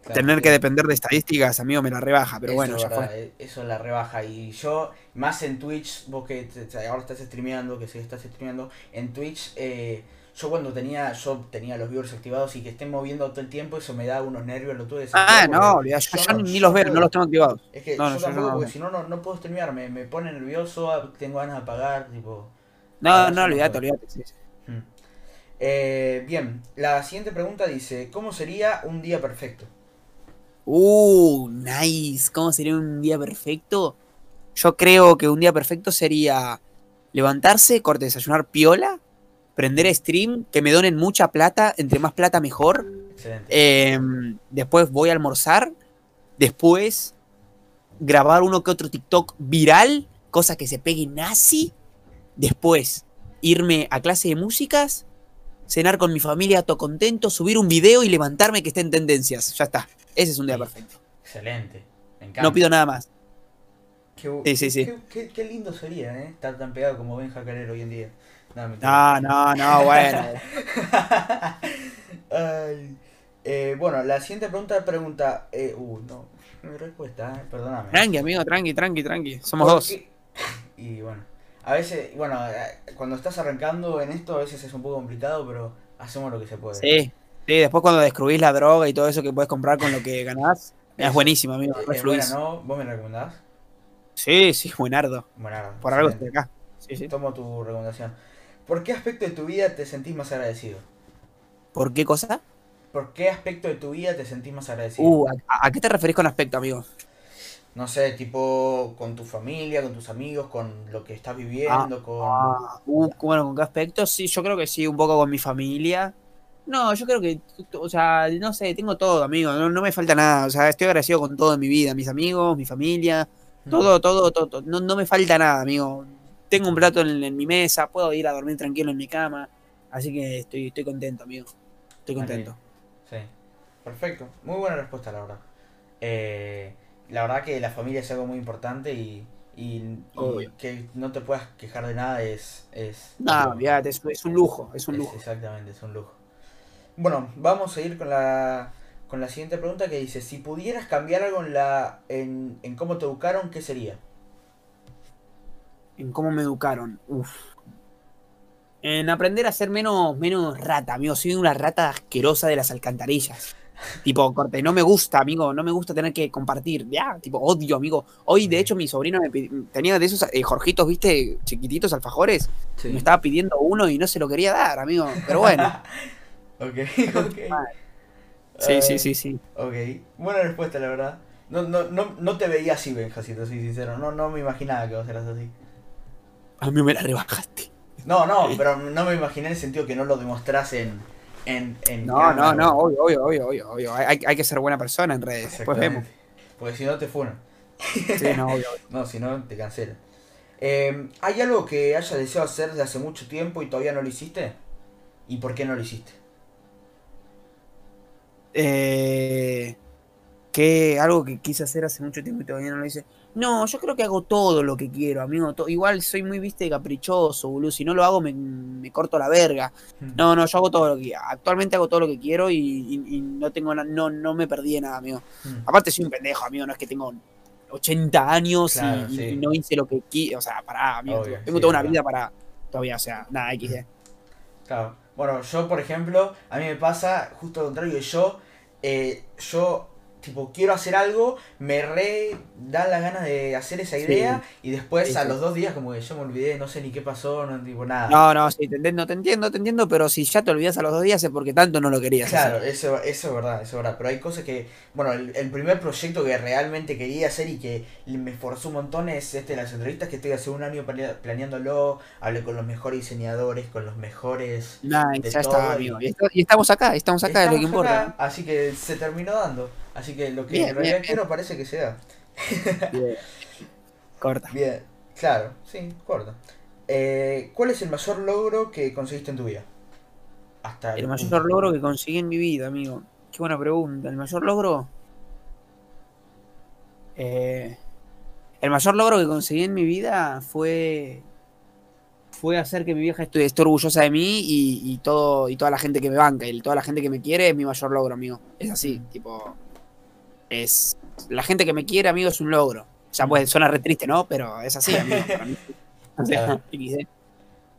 Claro, 0.00 0.14
Tener 0.14 0.40
que 0.40 0.50
depender 0.50 0.86
de 0.86 0.94
estadísticas, 0.94 1.60
amigo, 1.60 1.82
me 1.82 1.90
la 1.90 2.00
rebaja, 2.00 2.40
pero 2.40 2.52
Eso 2.52 2.56
bueno, 2.56 2.78
ya 2.78 2.88
verdad, 2.88 3.06
fue. 3.10 3.18
eh, 3.22 3.32
Eso 3.38 3.64
la 3.64 3.76
rebaja. 3.76 4.24
Y 4.24 4.50
yo, 4.52 4.92
más 5.12 5.42
en 5.42 5.58
Twitch, 5.58 6.04
vos 6.06 6.26
que 6.26 6.44
te- 6.44 6.86
ahora 6.86 7.02
estás 7.02 7.18
streameando, 7.18 7.78
que 7.78 7.86
sí 7.86 7.98
estás 7.98 8.22
streameando, 8.22 8.70
en 8.94 9.12
Twitch, 9.12 9.52
eh, 9.56 10.02
yo 10.36 10.50
cuando 10.50 10.72
tenía 10.72 11.12
yo 11.12 11.46
tenía 11.50 11.76
los 11.78 11.88
viewers 11.90 12.12
activados 12.12 12.54
y 12.56 12.62
que 12.62 12.70
estén 12.70 12.90
moviendo 12.90 13.28
todo 13.30 13.40
el 13.40 13.48
tiempo, 13.48 13.78
eso 13.78 13.94
me 13.94 14.06
da 14.06 14.22
unos 14.22 14.44
nervios, 14.44 14.76
lo 14.76 14.86
tuve 14.86 15.08
Ah, 15.12 15.46
no, 15.50 15.82
yo, 15.84 15.98
yo 15.98 16.18
yo 16.26 16.32
no- 16.34 16.42
ni 16.42 16.60
los 16.60 16.72
veo, 16.74 16.84
no 16.92 17.00
los 17.00 17.10
tengo 17.10 17.24
activados. 17.24 17.60
Es 17.72 17.82
que 17.82 17.96
No, 17.96 18.08
yo 18.14 18.20
tampoco, 18.20 18.46
no- 18.48 18.52
porque 18.54 18.72
si 18.72 18.78
no, 18.78 18.90
no, 18.90 19.08
no 19.08 19.22
puedo 19.22 19.36
streamear, 19.36 19.72
me, 19.72 19.88
me 19.88 20.04
pone 20.06 20.32
nervioso, 20.32 20.90
ah, 20.90 21.12
tengo 21.18 21.38
ganas 21.38 21.56
de 21.56 21.62
apagar, 21.62 22.08
tipo... 22.10 22.48
No, 23.00 23.10
Ah, 23.10 23.30
no, 23.30 23.44
olvídate, 23.44 23.78
olvídate. 23.78 24.06
sí, 24.08 24.22
sí. 24.24 24.34
hmm. 24.66 24.78
Eh, 25.60 26.24
bien, 26.26 26.62
la 26.76 27.02
siguiente 27.02 27.32
pregunta 27.32 27.66
dice, 27.66 28.10
¿cómo 28.12 28.32
sería 28.32 28.80
un 28.84 29.02
día 29.02 29.20
perfecto? 29.20 29.66
Uh, 30.64 31.48
nice. 31.50 32.30
¿Cómo 32.32 32.52
sería 32.52 32.76
un 32.76 33.00
día 33.02 33.18
perfecto? 33.18 33.96
Yo 34.54 34.76
creo 34.76 35.16
que 35.18 35.28
un 35.28 35.40
día 35.40 35.52
perfecto 35.52 35.92
sería 35.92 36.62
levantarse, 37.12 37.82
corte, 37.82 38.06
desayunar 38.06 38.50
piola, 38.50 39.00
prender 39.56 39.92
stream, 39.92 40.44
que 40.52 40.62
me 40.62 40.70
donen 40.70 40.94
mucha 40.94 41.32
plata, 41.32 41.74
entre 41.78 41.98
más 41.98 42.12
plata 42.12 42.40
mejor. 42.40 42.86
Eh, 43.48 43.98
después 44.50 44.92
voy 44.92 45.08
a 45.08 45.12
almorzar. 45.12 45.72
Después 46.38 47.14
grabar 47.98 48.42
uno 48.42 48.62
que 48.62 48.70
otro 48.70 48.90
TikTok 48.90 49.34
viral, 49.38 50.06
cosa 50.30 50.54
que 50.56 50.66
se 50.68 50.78
pegue 50.78 51.06
nazi. 51.06 51.72
Después 52.36 53.06
irme 53.40 53.88
a 53.90 54.00
clase 54.02 54.28
de 54.28 54.36
músicas, 54.36 55.06
cenar 55.66 55.96
con 55.96 56.12
mi 56.12 56.20
familia, 56.20 56.62
todo 56.62 56.76
contento, 56.76 57.30
subir 57.30 57.56
un 57.56 57.66
video 57.68 58.04
y 58.04 58.08
levantarme 58.10 58.62
que 58.62 58.68
esté 58.68 58.82
en 58.82 58.90
tendencias. 58.90 59.54
Ya 59.56 59.64
está. 59.64 59.88
Ese 60.14 60.32
es 60.32 60.38
un 60.38 60.46
día 60.46 60.58
perfecto. 60.58 60.96
Excelente. 61.22 61.82
Me 62.20 62.26
encanta. 62.26 62.42
No 62.42 62.52
pido 62.52 62.68
nada 62.68 62.84
más. 62.84 63.08
Qué, 64.14 64.30
Sí, 64.44 64.56
sí, 64.56 64.70
sí. 64.70 64.84
Qué, 64.86 64.98
qué- 65.10 65.28
qué 65.28 65.44
lindo 65.44 65.72
sería, 65.72 66.18
¿eh? 66.18 66.28
Estar 66.28 66.58
tan 66.58 66.72
pegado 66.72 66.96
como 66.98 67.16
Ben 67.16 67.32
hoy 67.70 67.80
en 67.82 67.90
día. 67.90 68.10
No. 68.56 68.68
No, 68.80 69.20
no, 69.20 69.54
no, 69.54 69.84
bueno. 69.84 70.18
Ay. 72.30 72.96
Eh, 73.44 73.76
bueno, 73.78 74.02
la 74.02 74.20
siguiente 74.20 74.48
pregunta 74.48 74.84
pregunta. 74.84 75.48
Eh, 75.52 75.74
uh, 75.76 76.00
no. 76.08 76.24
Mi 76.62 76.76
respuesta, 76.76 77.34
eh, 77.36 77.44
perdóname. 77.50 77.90
Tranqui, 77.90 78.18
amigo, 78.18 78.44
tranqui, 78.44 78.74
tranqui, 78.74 79.02
tranqui. 79.04 79.40
Somos 79.40 79.66
¿Por 79.66 79.74
dos. 79.74 79.94
Y 80.76 81.00
bueno, 81.00 81.22
a 81.64 81.74
veces, 81.74 82.16
bueno, 82.16 82.38
eh, 82.48 82.92
cuando 82.96 83.14
estás 83.16 83.38
arrancando 83.38 84.00
en 84.00 84.10
esto, 84.10 84.34
a 84.34 84.38
veces 84.38 84.64
es 84.64 84.72
un 84.72 84.82
poco 84.82 84.96
complicado, 84.96 85.46
pero 85.46 85.72
hacemos 85.98 86.32
lo 86.32 86.40
que 86.40 86.46
se 86.46 86.56
puede. 86.56 86.74
Sí. 86.76 87.12
Sí, 87.46 87.58
después 87.58 87.80
cuando 87.82 88.00
descubrís 88.00 88.40
la 88.40 88.52
droga 88.52 88.88
y 88.88 88.92
todo 88.92 89.06
eso 89.06 89.22
que 89.22 89.32
puedes 89.32 89.48
comprar 89.48 89.78
con 89.78 89.92
lo 89.92 90.02
que 90.02 90.24
ganás, 90.24 90.74
es 90.96 91.12
buenísimo, 91.12 91.54
amigo. 91.54 91.78
Eh, 91.78 91.84
es 91.92 92.02
buena. 92.02 92.28
¿no? 92.30 92.62
¿Vos 92.62 92.78
me 92.78 92.84
recomendás? 92.84 93.34
Sí, 94.14 94.52
sí, 94.54 94.72
buenardo. 94.76 95.28
Bueno, 95.36 95.58
Por 95.80 95.92
algo 95.92 96.08
estoy 96.08 96.28
acá. 96.28 96.48
Sí, 96.78 96.96
sí. 96.96 97.06
Tomo 97.06 97.32
tu 97.32 97.62
recomendación. 97.62 98.12
¿Por 98.66 98.82
qué 98.82 98.92
aspecto 98.92 99.24
de 99.24 99.30
tu 99.30 99.46
vida 99.46 99.74
te 99.74 99.86
sentís 99.86 100.14
más 100.14 100.32
agradecido? 100.32 100.78
¿Por 101.72 101.92
qué 101.92 102.04
cosa? 102.04 102.40
¿Por 102.92 103.12
qué 103.12 103.30
aspecto 103.30 103.68
de 103.68 103.74
tu 103.76 103.90
vida 103.90 104.16
te 104.16 104.24
sentís 104.24 104.52
más 104.52 104.68
agradecido? 104.70 105.10
Uh, 105.10 105.26
¿a, 105.28 105.66
a 105.66 105.70
qué 105.70 105.80
te 105.80 105.88
referís 105.88 106.16
con 106.16 106.26
aspecto, 106.26 106.56
amigo? 106.58 106.84
No 107.74 107.86
sé, 107.86 108.12
tipo 108.12 108.94
con 108.98 109.14
tu 109.14 109.24
familia, 109.24 109.82
con 109.82 109.92
tus 109.92 110.08
amigos, 110.08 110.46
con 110.48 110.90
lo 110.90 111.04
que 111.04 111.12
estás 111.14 111.36
viviendo, 111.36 112.02
con... 112.02 112.26
Ah, 112.26 112.80
uh, 112.86 113.10
bueno, 113.20 113.44
¿con 113.44 113.56
qué 113.56 113.62
aspecto? 113.62 114.06
Sí, 114.06 114.26
yo 114.26 114.42
creo 114.42 114.56
que 114.56 114.66
sí, 114.66 114.86
un 114.86 114.96
poco 114.96 115.16
con 115.16 115.28
mi 115.30 115.38
familia. 115.38 116.14
No, 116.66 116.94
yo 116.94 117.06
creo 117.06 117.20
que, 117.20 117.40
o 117.78 117.88
sea, 117.88 118.28
no 118.40 118.52
sé, 118.52 118.74
tengo 118.74 118.96
todo, 118.96 119.22
amigo, 119.22 119.52
no, 119.52 119.70
no 119.70 119.82
me 119.82 119.92
falta 119.92 120.14
nada, 120.16 120.46
o 120.46 120.50
sea, 120.50 120.68
estoy 120.68 120.86
agradecido 120.88 121.20
con 121.20 121.36
todo 121.36 121.54
en 121.54 121.60
mi 121.60 121.68
vida, 121.68 121.94
mis 121.94 122.08
amigos, 122.08 122.56
mi 122.56 122.66
familia, 122.66 123.28
todo, 123.68 124.00
todo, 124.00 124.32
todo, 124.32 124.48
todo. 124.48 124.62
No, 124.62 124.80
no 124.80 124.96
me 124.96 125.06
falta 125.06 125.38
nada, 125.38 125.60
amigo. 125.62 126.04
Tengo 126.48 126.68
un 126.68 126.74
plato 126.74 127.00
en, 127.00 127.22
en 127.24 127.36
mi 127.36 127.46
mesa, 127.46 127.88
puedo 127.88 128.12
ir 128.12 128.26
a 128.28 128.32
dormir 128.32 128.56
tranquilo 128.56 128.90
en 128.92 128.96
mi 128.96 129.08
cama, 129.08 129.48
así 129.90 130.12
que 130.12 130.38
estoy, 130.40 130.68
estoy 130.68 130.84
contento, 130.84 131.24
amigo. 131.24 131.46
Estoy 131.98 132.14
contento. 132.14 132.56
Sí, 133.10 133.16
perfecto. 133.84 134.28
Muy 134.44 134.56
buena 134.58 134.76
respuesta, 134.76 135.12
la 135.12 135.20
verdad. 135.20 135.38
Eh, 136.00 136.74
la 137.10 137.22
verdad 137.22 137.44
que 137.44 137.60
la 137.60 137.70
familia 137.70 138.00
es 138.00 138.10
algo 138.10 138.26
muy 138.26 138.38
importante 138.38 138.92
y, 138.92 139.26
y, 139.56 139.98
que 140.58 140.88
no 140.94 141.12
te 141.12 141.20
puedas 141.20 141.48
quejar 141.58 141.86
de 141.86 141.94
nada 141.94 142.22
es... 142.22 142.66
es 142.72 143.16
No, 143.18 143.50
olvídate, 143.50 143.88
es, 143.88 144.02
es 144.08 144.24
un 144.24 144.34
lujo, 144.34 144.70
es 144.74 144.88
un 144.88 144.96
Es- 144.96 144.98
lujo. 144.98 145.14
exactamente, 145.14 145.70
es 145.70 145.82
un 145.82 145.92
lujo. 145.92 146.12
Bueno, 146.96 147.30
vamos 147.36 147.76
a 147.76 147.80
ir 147.82 147.98
con 147.98 148.10
la, 148.10 148.72
con 149.08 149.20
la 149.20 149.28
siguiente 149.28 149.58
pregunta 149.58 149.88
que 149.88 149.98
dice, 150.00 150.20
si 150.22 150.38
pudieras 150.38 150.86
cambiar 150.86 151.22
algo 151.22 151.44
en, 151.44 151.52
la, 151.54 152.00
en, 152.08 152.58
en 152.62 152.76
cómo 152.76 152.98
te 152.98 153.04
educaron, 153.04 153.50
¿qué 153.50 153.62
sería? 153.62 153.98
En 155.98 156.12
cómo 156.12 156.30
me 156.30 156.42
educaron. 156.42 157.00
Uf. 157.08 157.30
En 158.82 159.10
aprender 159.10 159.46
a 159.46 159.52
ser 159.52 159.70
menos, 159.70 160.16
menos 160.16 160.58
rata, 160.60 160.94
amigo. 160.94 161.16
Soy 161.16 161.34
una 161.34 161.54
rata 161.54 161.90
asquerosa 161.90 162.48
de 162.48 162.56
las 162.56 162.70
alcantarillas. 162.70 163.56
Tipo, 164.04 164.32
corte, 164.32 164.62
no 164.62 164.72
me 164.72 164.80
gusta, 164.82 165.18
amigo. 165.18 165.52
No 165.52 165.62
me 165.62 165.70
gusta 165.70 165.92
tener 165.92 166.12
que 166.12 166.30
compartir. 166.30 166.88
Ya, 166.88 167.18
tipo, 167.20 167.38
odio, 167.38 167.76
amigo. 167.76 168.06
Hoy, 168.24 168.48
de 168.48 168.58
hecho, 168.58 168.74
mi 168.74 168.88
sobrino 168.88 169.20
me 169.20 169.30
tenía 169.72 169.98
de 169.98 170.06
esos 170.06 170.26
eh, 170.32 170.42
jorjitos, 170.42 170.88
viste, 170.88 171.38
chiquititos, 171.44 171.92
alfajores. 171.92 172.48
Sí. 172.76 172.88
Me 172.88 172.98
estaba 172.98 173.20
pidiendo 173.20 173.58
uno 173.58 173.88
y 173.88 173.98
no 173.98 174.06
se 174.06 174.18
lo 174.18 174.28
quería 174.28 174.52
dar, 174.52 174.78
amigo. 174.78 175.06
Pero 175.26 175.40
bueno. 175.40 175.64
ok, 176.58 176.78
ok. 177.16 177.38
Sí, 178.58 178.80
sí, 178.80 178.98
sí, 178.98 179.14
sí. 179.14 179.38
Ok, 179.56 179.74
buena 180.16 180.42
respuesta, 180.42 180.78
la 180.78 180.88
verdad. 180.88 181.18
No, 181.50 181.62
no, 181.62 181.84
no, 181.84 182.16
no 182.18 182.38
te 182.38 182.48
veía 182.48 182.72
así, 182.72 182.94
Benja, 182.94 183.22
si 183.22 183.34
te 183.34 183.46
soy 183.46 183.60
sincero. 183.60 183.98
No, 183.98 184.10
no 184.12 184.30
me 184.30 184.40
imaginaba 184.40 184.88
que 184.88 184.96
vos 184.96 185.08
eras 185.08 185.26
así. 185.26 185.50
A 186.60 186.70
mí 186.70 186.82
me 186.82 186.94
la 186.94 187.02
rebajaste. 187.02 187.70
No, 188.04 188.26
no, 188.26 188.48
pero 188.56 188.76
no 188.76 189.04
me 189.04 189.14
imaginé 189.14 189.48
en 189.48 189.52
el 189.52 189.58
sentido 189.58 189.86
que 189.86 189.96
no 189.96 190.04
lo 190.04 190.16
demostrás 190.16 190.72
en, 190.72 191.00
en, 191.44 191.76
en 191.88 192.06
No, 192.06 192.32
no, 192.32 192.54
no, 192.54 192.78
obvio, 192.78 193.02
obvio, 193.02 193.24
obvio, 193.24 193.48
obvio, 193.48 193.70
obvio. 193.70 193.94
Hay, 193.94 194.20
hay 194.24 194.36
que 194.36 194.44
ser 194.44 194.60
buena 194.60 194.78
persona 194.78 195.14
en 195.14 195.22
redes. 195.22 195.58
Después 195.58 195.78
vemos. 195.78 196.04
Porque 196.58 196.76
si 196.76 196.84
no 196.84 196.96
te 196.98 197.08
funan. 197.08 197.38
Sí, 197.78 198.28
no, 198.36 198.46
obvio. 198.46 198.54
obvio. 198.54 198.68
No, 198.90 199.04
si 199.06 199.18
no 199.18 199.42
te 199.44 199.56
cancelan. 199.56 199.98
Eh, 200.60 201.08
¿Hay 201.20 201.40
algo 201.40 201.66
que 201.66 201.96
hayas 201.96 202.18
deseado 202.18 202.46
hacer 202.46 202.70
desde 202.70 202.82
hace 202.82 202.98
mucho 202.98 203.28
tiempo 203.28 203.62
y 203.62 203.66
todavía 203.66 203.92
no 203.92 204.02
lo 204.02 204.08
hiciste? 204.08 204.52
¿Y 205.28 205.38
por 205.38 205.54
qué 205.54 205.64
no 205.64 205.74
lo 205.74 205.82
hiciste? 205.82 206.12
Eh, 208.54 209.05
que 210.56 210.98
algo 210.98 211.22
que 211.22 211.36
quise 211.38 211.64
hacer 211.64 211.84
hace 211.84 212.02
mucho 212.02 212.22
tiempo 212.22 212.40
y 212.40 212.46
todavía 212.46 212.70
no 212.70 212.78
lo 212.78 212.86
hice. 212.86 213.04
No, 213.34 213.66
yo 213.66 213.78
creo 213.78 213.94
que 213.94 214.02
hago 214.04 214.22
todo 214.22 214.62
lo 214.62 214.74
que 214.74 214.88
quiero, 214.90 215.20
amigo. 215.20 215.54
Igual 215.68 216.00
soy 216.00 216.22
muy, 216.22 216.38
viste, 216.38 216.70
caprichoso, 216.70 217.50
boludo. 217.50 217.70
Si 217.70 217.84
no 217.84 217.92
lo 217.92 218.02
hago, 218.02 218.22
me, 218.22 218.32
me 218.32 218.90
corto 218.90 219.18
la 219.18 219.28
verga. 219.28 219.70
No, 220.00 220.34
no, 220.34 220.46
yo 220.46 220.56
hago 220.56 220.70
todo 220.70 220.94
lo 220.94 220.96
que 220.96 221.12
Actualmente 221.14 221.76
hago 221.76 221.88
todo 221.88 222.00
lo 222.00 222.06
que 222.06 222.18
quiero 222.18 222.48
y, 222.48 222.56
y- 222.56 223.16
y 223.16 223.20
no 223.20 223.52
tengo 223.52 223.74
no, 223.74 224.08
no 224.08 224.34
me 224.34 224.48
perdí 224.48 224.76
de 224.76 224.80
nada, 224.80 224.96
amigo. 224.96 225.22
Mm. 225.44 225.68
Aparte 225.68 225.90
soy 225.90 226.06
un 226.06 226.10
pendejo, 226.10 226.46
amigo. 226.46 226.64
No 226.64 226.72
es 226.72 226.78
que 226.78 226.86
tengo 226.86 227.12
80 227.70 228.32
años 228.32 228.76
y- 228.76 228.78
Claro, 228.78 229.12
y, 229.12 229.16
sí. 229.16 229.24
y 229.24 229.36
no 229.36 229.52
hice 229.52 229.76
lo 229.76 229.86
que 229.86 230.00
quiero. 230.10 230.38
O 230.38 230.40
sea, 230.40 230.62
pará, 230.64 230.96
amigo. 230.96 231.20
Obvio, 231.20 231.38
tengo 231.44 231.58
sí, 231.58 231.60
toda 231.60 231.78
una 231.78 231.82
vida 231.82 232.02
para. 232.02 232.32
Todavía, 232.70 232.96
o 232.96 232.98
sea, 232.98 233.26
nada, 233.28 233.50
XD. 233.52 233.84
Claro. 234.66 234.96
Bueno, 235.16 235.42
yo, 235.42 235.68
por 235.68 235.80
ejemplo, 235.80 236.32
a 236.48 236.58
mí 236.58 236.64
me 236.64 236.76
pasa 236.76 237.30
justo 237.38 237.60
lo 237.60 237.66
contrario. 237.66 237.98
Yo, 237.98 238.38
eh, 238.82 239.24
yo, 239.38 239.88
tipo, 240.26 240.52
quiero 240.52 240.74
hacer 240.74 240.94
algo, 240.94 241.36
me 241.58 241.82
re 241.82 242.36
dan 242.58 242.90
las 242.90 243.00
ganas 243.00 243.24
de 243.24 243.56
hacer 243.56 243.80
esa 243.80 243.96
Sí. 243.96 244.02
idea 244.02 244.42
y 244.62 244.70
después 244.70 245.08
Sí, 245.08 245.16
a 245.16 245.22
sí. 245.22 245.28
los 245.28 245.40
dos 245.40 245.54
días 245.54 245.72
como 245.72 245.92
que 245.92 246.00
yo 246.02 246.14
me 246.16 246.20
olvidé, 246.22 246.58
no 246.58 246.68
sé 246.68 246.82
ni 246.82 246.90
qué 246.90 247.00
pasó, 247.00 247.46
no 247.46 247.62
tipo 247.64 247.86
nada. 247.86 248.08
No, 248.10 248.34
no, 248.34 248.50
sí, 248.50 248.68
te 248.68 248.76
entiendo, 248.76 249.06
te 249.06 249.14
entiendo, 249.14 249.50
te 249.50 249.56
entiendo, 249.58 249.88
pero 249.88 250.08
si 250.10 250.24
ya 250.24 250.42
te 250.42 250.50
olvidas 250.50 250.76
a 250.78 250.82
los 250.82 250.92
dos 250.92 251.02
días 251.02 251.22
es 251.24 251.30
porque 251.30 251.54
tanto 251.54 251.80
no 251.80 251.88
lo 251.90 252.00
querías. 252.00 252.28
Claro, 252.28 252.58
hacer. 252.58 252.68
eso, 252.68 253.02
eso 253.02 253.28
es 253.28 253.34
verdad, 253.34 253.62
eso 253.62 253.76
es 253.76 253.82
verdad. 253.82 253.94
Pero 253.98 254.10
hay 254.10 254.18
cosas 254.20 254.44
que, 254.44 254.66
bueno, 254.94 255.12
el, 255.12 255.34
el 255.34 255.50
primer 255.50 255.80
proyecto 255.80 256.24
que 256.24 256.36
realmente 256.38 256.98
quería 256.98 257.28
hacer 257.28 257.48
y 257.48 257.58
que 257.58 257.84
me 258.06 258.30
esforzó 258.32 258.68
un 258.68 258.74
montón 258.74 259.08
es 259.08 259.34
este, 259.34 259.56
las 259.56 259.72
entrevistas 259.72 260.08
que 260.08 260.16
estoy 260.16 260.32
hace 260.32 260.50
un 260.50 260.62
año 260.62 260.84
planeándolo. 261.22 261.98
Hablé 262.20 262.42
con 262.42 262.56
los 262.56 262.66
mejores 262.66 263.00
diseñadores, 263.00 263.66
con 263.66 263.86
los 263.86 263.96
mejores. 263.96 264.80
Nah, 264.82 265.10
de 265.18 265.30
ya 265.30 265.42
todo 265.42 265.52
está, 265.56 265.72
y- 265.72 265.88
amigo. 265.88 265.98
Y, 266.32 266.40
estamos 266.40 266.70
acá, 266.70 266.94
estamos 266.96 267.22
acá, 267.24 267.44
es 267.44 267.50
lo 267.50 267.56
que 267.58 267.64
Estamos 267.64 267.86
importa. 267.86 268.14
así 268.18 268.44
que 268.44 268.72
se 268.72 268.96
terminó 268.96 269.32
dando. 269.32 269.70
Así 269.96 270.14
que 270.14 270.30
lo 270.30 270.46
que 270.46 270.52
Bien, 270.52 270.68
en 270.70 270.74
realidad 270.76 271.00
bien, 271.00 271.02
bien. 271.02 271.16
quiero 271.16 271.28
parece 271.28 271.56
que 271.56 271.64
se 271.66 271.78
da. 271.78 271.96
Bien. 272.92 273.16
Corta. 274.18 274.50
Bien, 274.52 274.82
claro, 275.14 275.54
sí, 275.64 275.94
corta. 276.06 276.34
Eh, 276.88 277.50
¿Cuál 277.54 277.70
es 277.70 277.82
el 277.82 277.90
mayor 277.90 278.18
logro 278.18 278.70
que 278.70 278.92
conseguiste 278.94 279.30
en 279.30 279.36
tu 279.38 279.44
vida? 279.44 279.64
Hasta 280.62 280.98
El 280.98 281.08
punto. 281.08 281.08
mayor 281.08 281.46
logro 281.46 281.72
que 281.72 281.80
conseguí 281.80 282.18
en 282.18 282.28
mi 282.28 282.36
vida, 282.38 282.66
amigo. 282.68 283.02
Qué 283.32 283.38
buena 283.38 283.58
pregunta. 283.58 284.08
¿El 284.08 284.16
mayor 284.16 284.42
logro? 284.44 284.88
Eh, 287.16 287.78
el 288.60 288.70
mayor 288.70 288.94
logro 288.96 289.18
que 289.18 289.26
conseguí 289.26 289.64
en 289.64 289.74
mi 289.74 289.84
vida 289.84 290.40
fue. 290.40 291.22
Fue 292.30 292.58
hacer 292.58 292.84
que 292.84 292.94
mi 292.94 293.00
vieja 293.00 293.22
esté, 293.22 293.44
esté 293.46 293.62
orgullosa 293.62 294.02
de 294.02 294.10
mí 294.10 294.40
y, 294.40 294.92
y 294.92 294.98
todo, 294.98 295.48
y 295.48 295.56
toda 295.56 295.70
la 295.70 295.78
gente 295.78 296.00
que 296.02 296.10
me 296.10 296.16
banca 296.18 296.46
y 296.46 296.60
toda 296.60 296.76
la 296.76 296.82
gente 296.82 297.00
que 297.00 297.08
me 297.08 297.22
quiere 297.22 297.48
es 297.48 297.56
mi 297.56 297.64
mayor 297.64 297.90
logro, 297.90 298.12
amigo. 298.14 298.40
Es 298.58 298.70
así, 298.70 299.00
tipo. 299.10 299.56
Es. 300.48 300.96
La 301.28 301.42
gente 301.42 301.64
que 301.64 301.72
me 301.72 301.84
quiere, 301.86 302.08
amigo, 302.08 302.28
es 302.30 302.40
un 302.40 302.50
logro. 302.50 302.86
Sea, 303.10 303.26
pues 303.26 303.50
suena 303.50 303.68
re 303.68 303.80
triste, 303.80 304.06
¿no? 304.06 304.26
Pero 304.28 304.60
es 304.60 304.76
así, 304.76 304.96
amigo. 304.98 305.28
para 305.30 305.46
mí. 305.46 305.56
O 306.18 306.24
sea. 306.26 306.60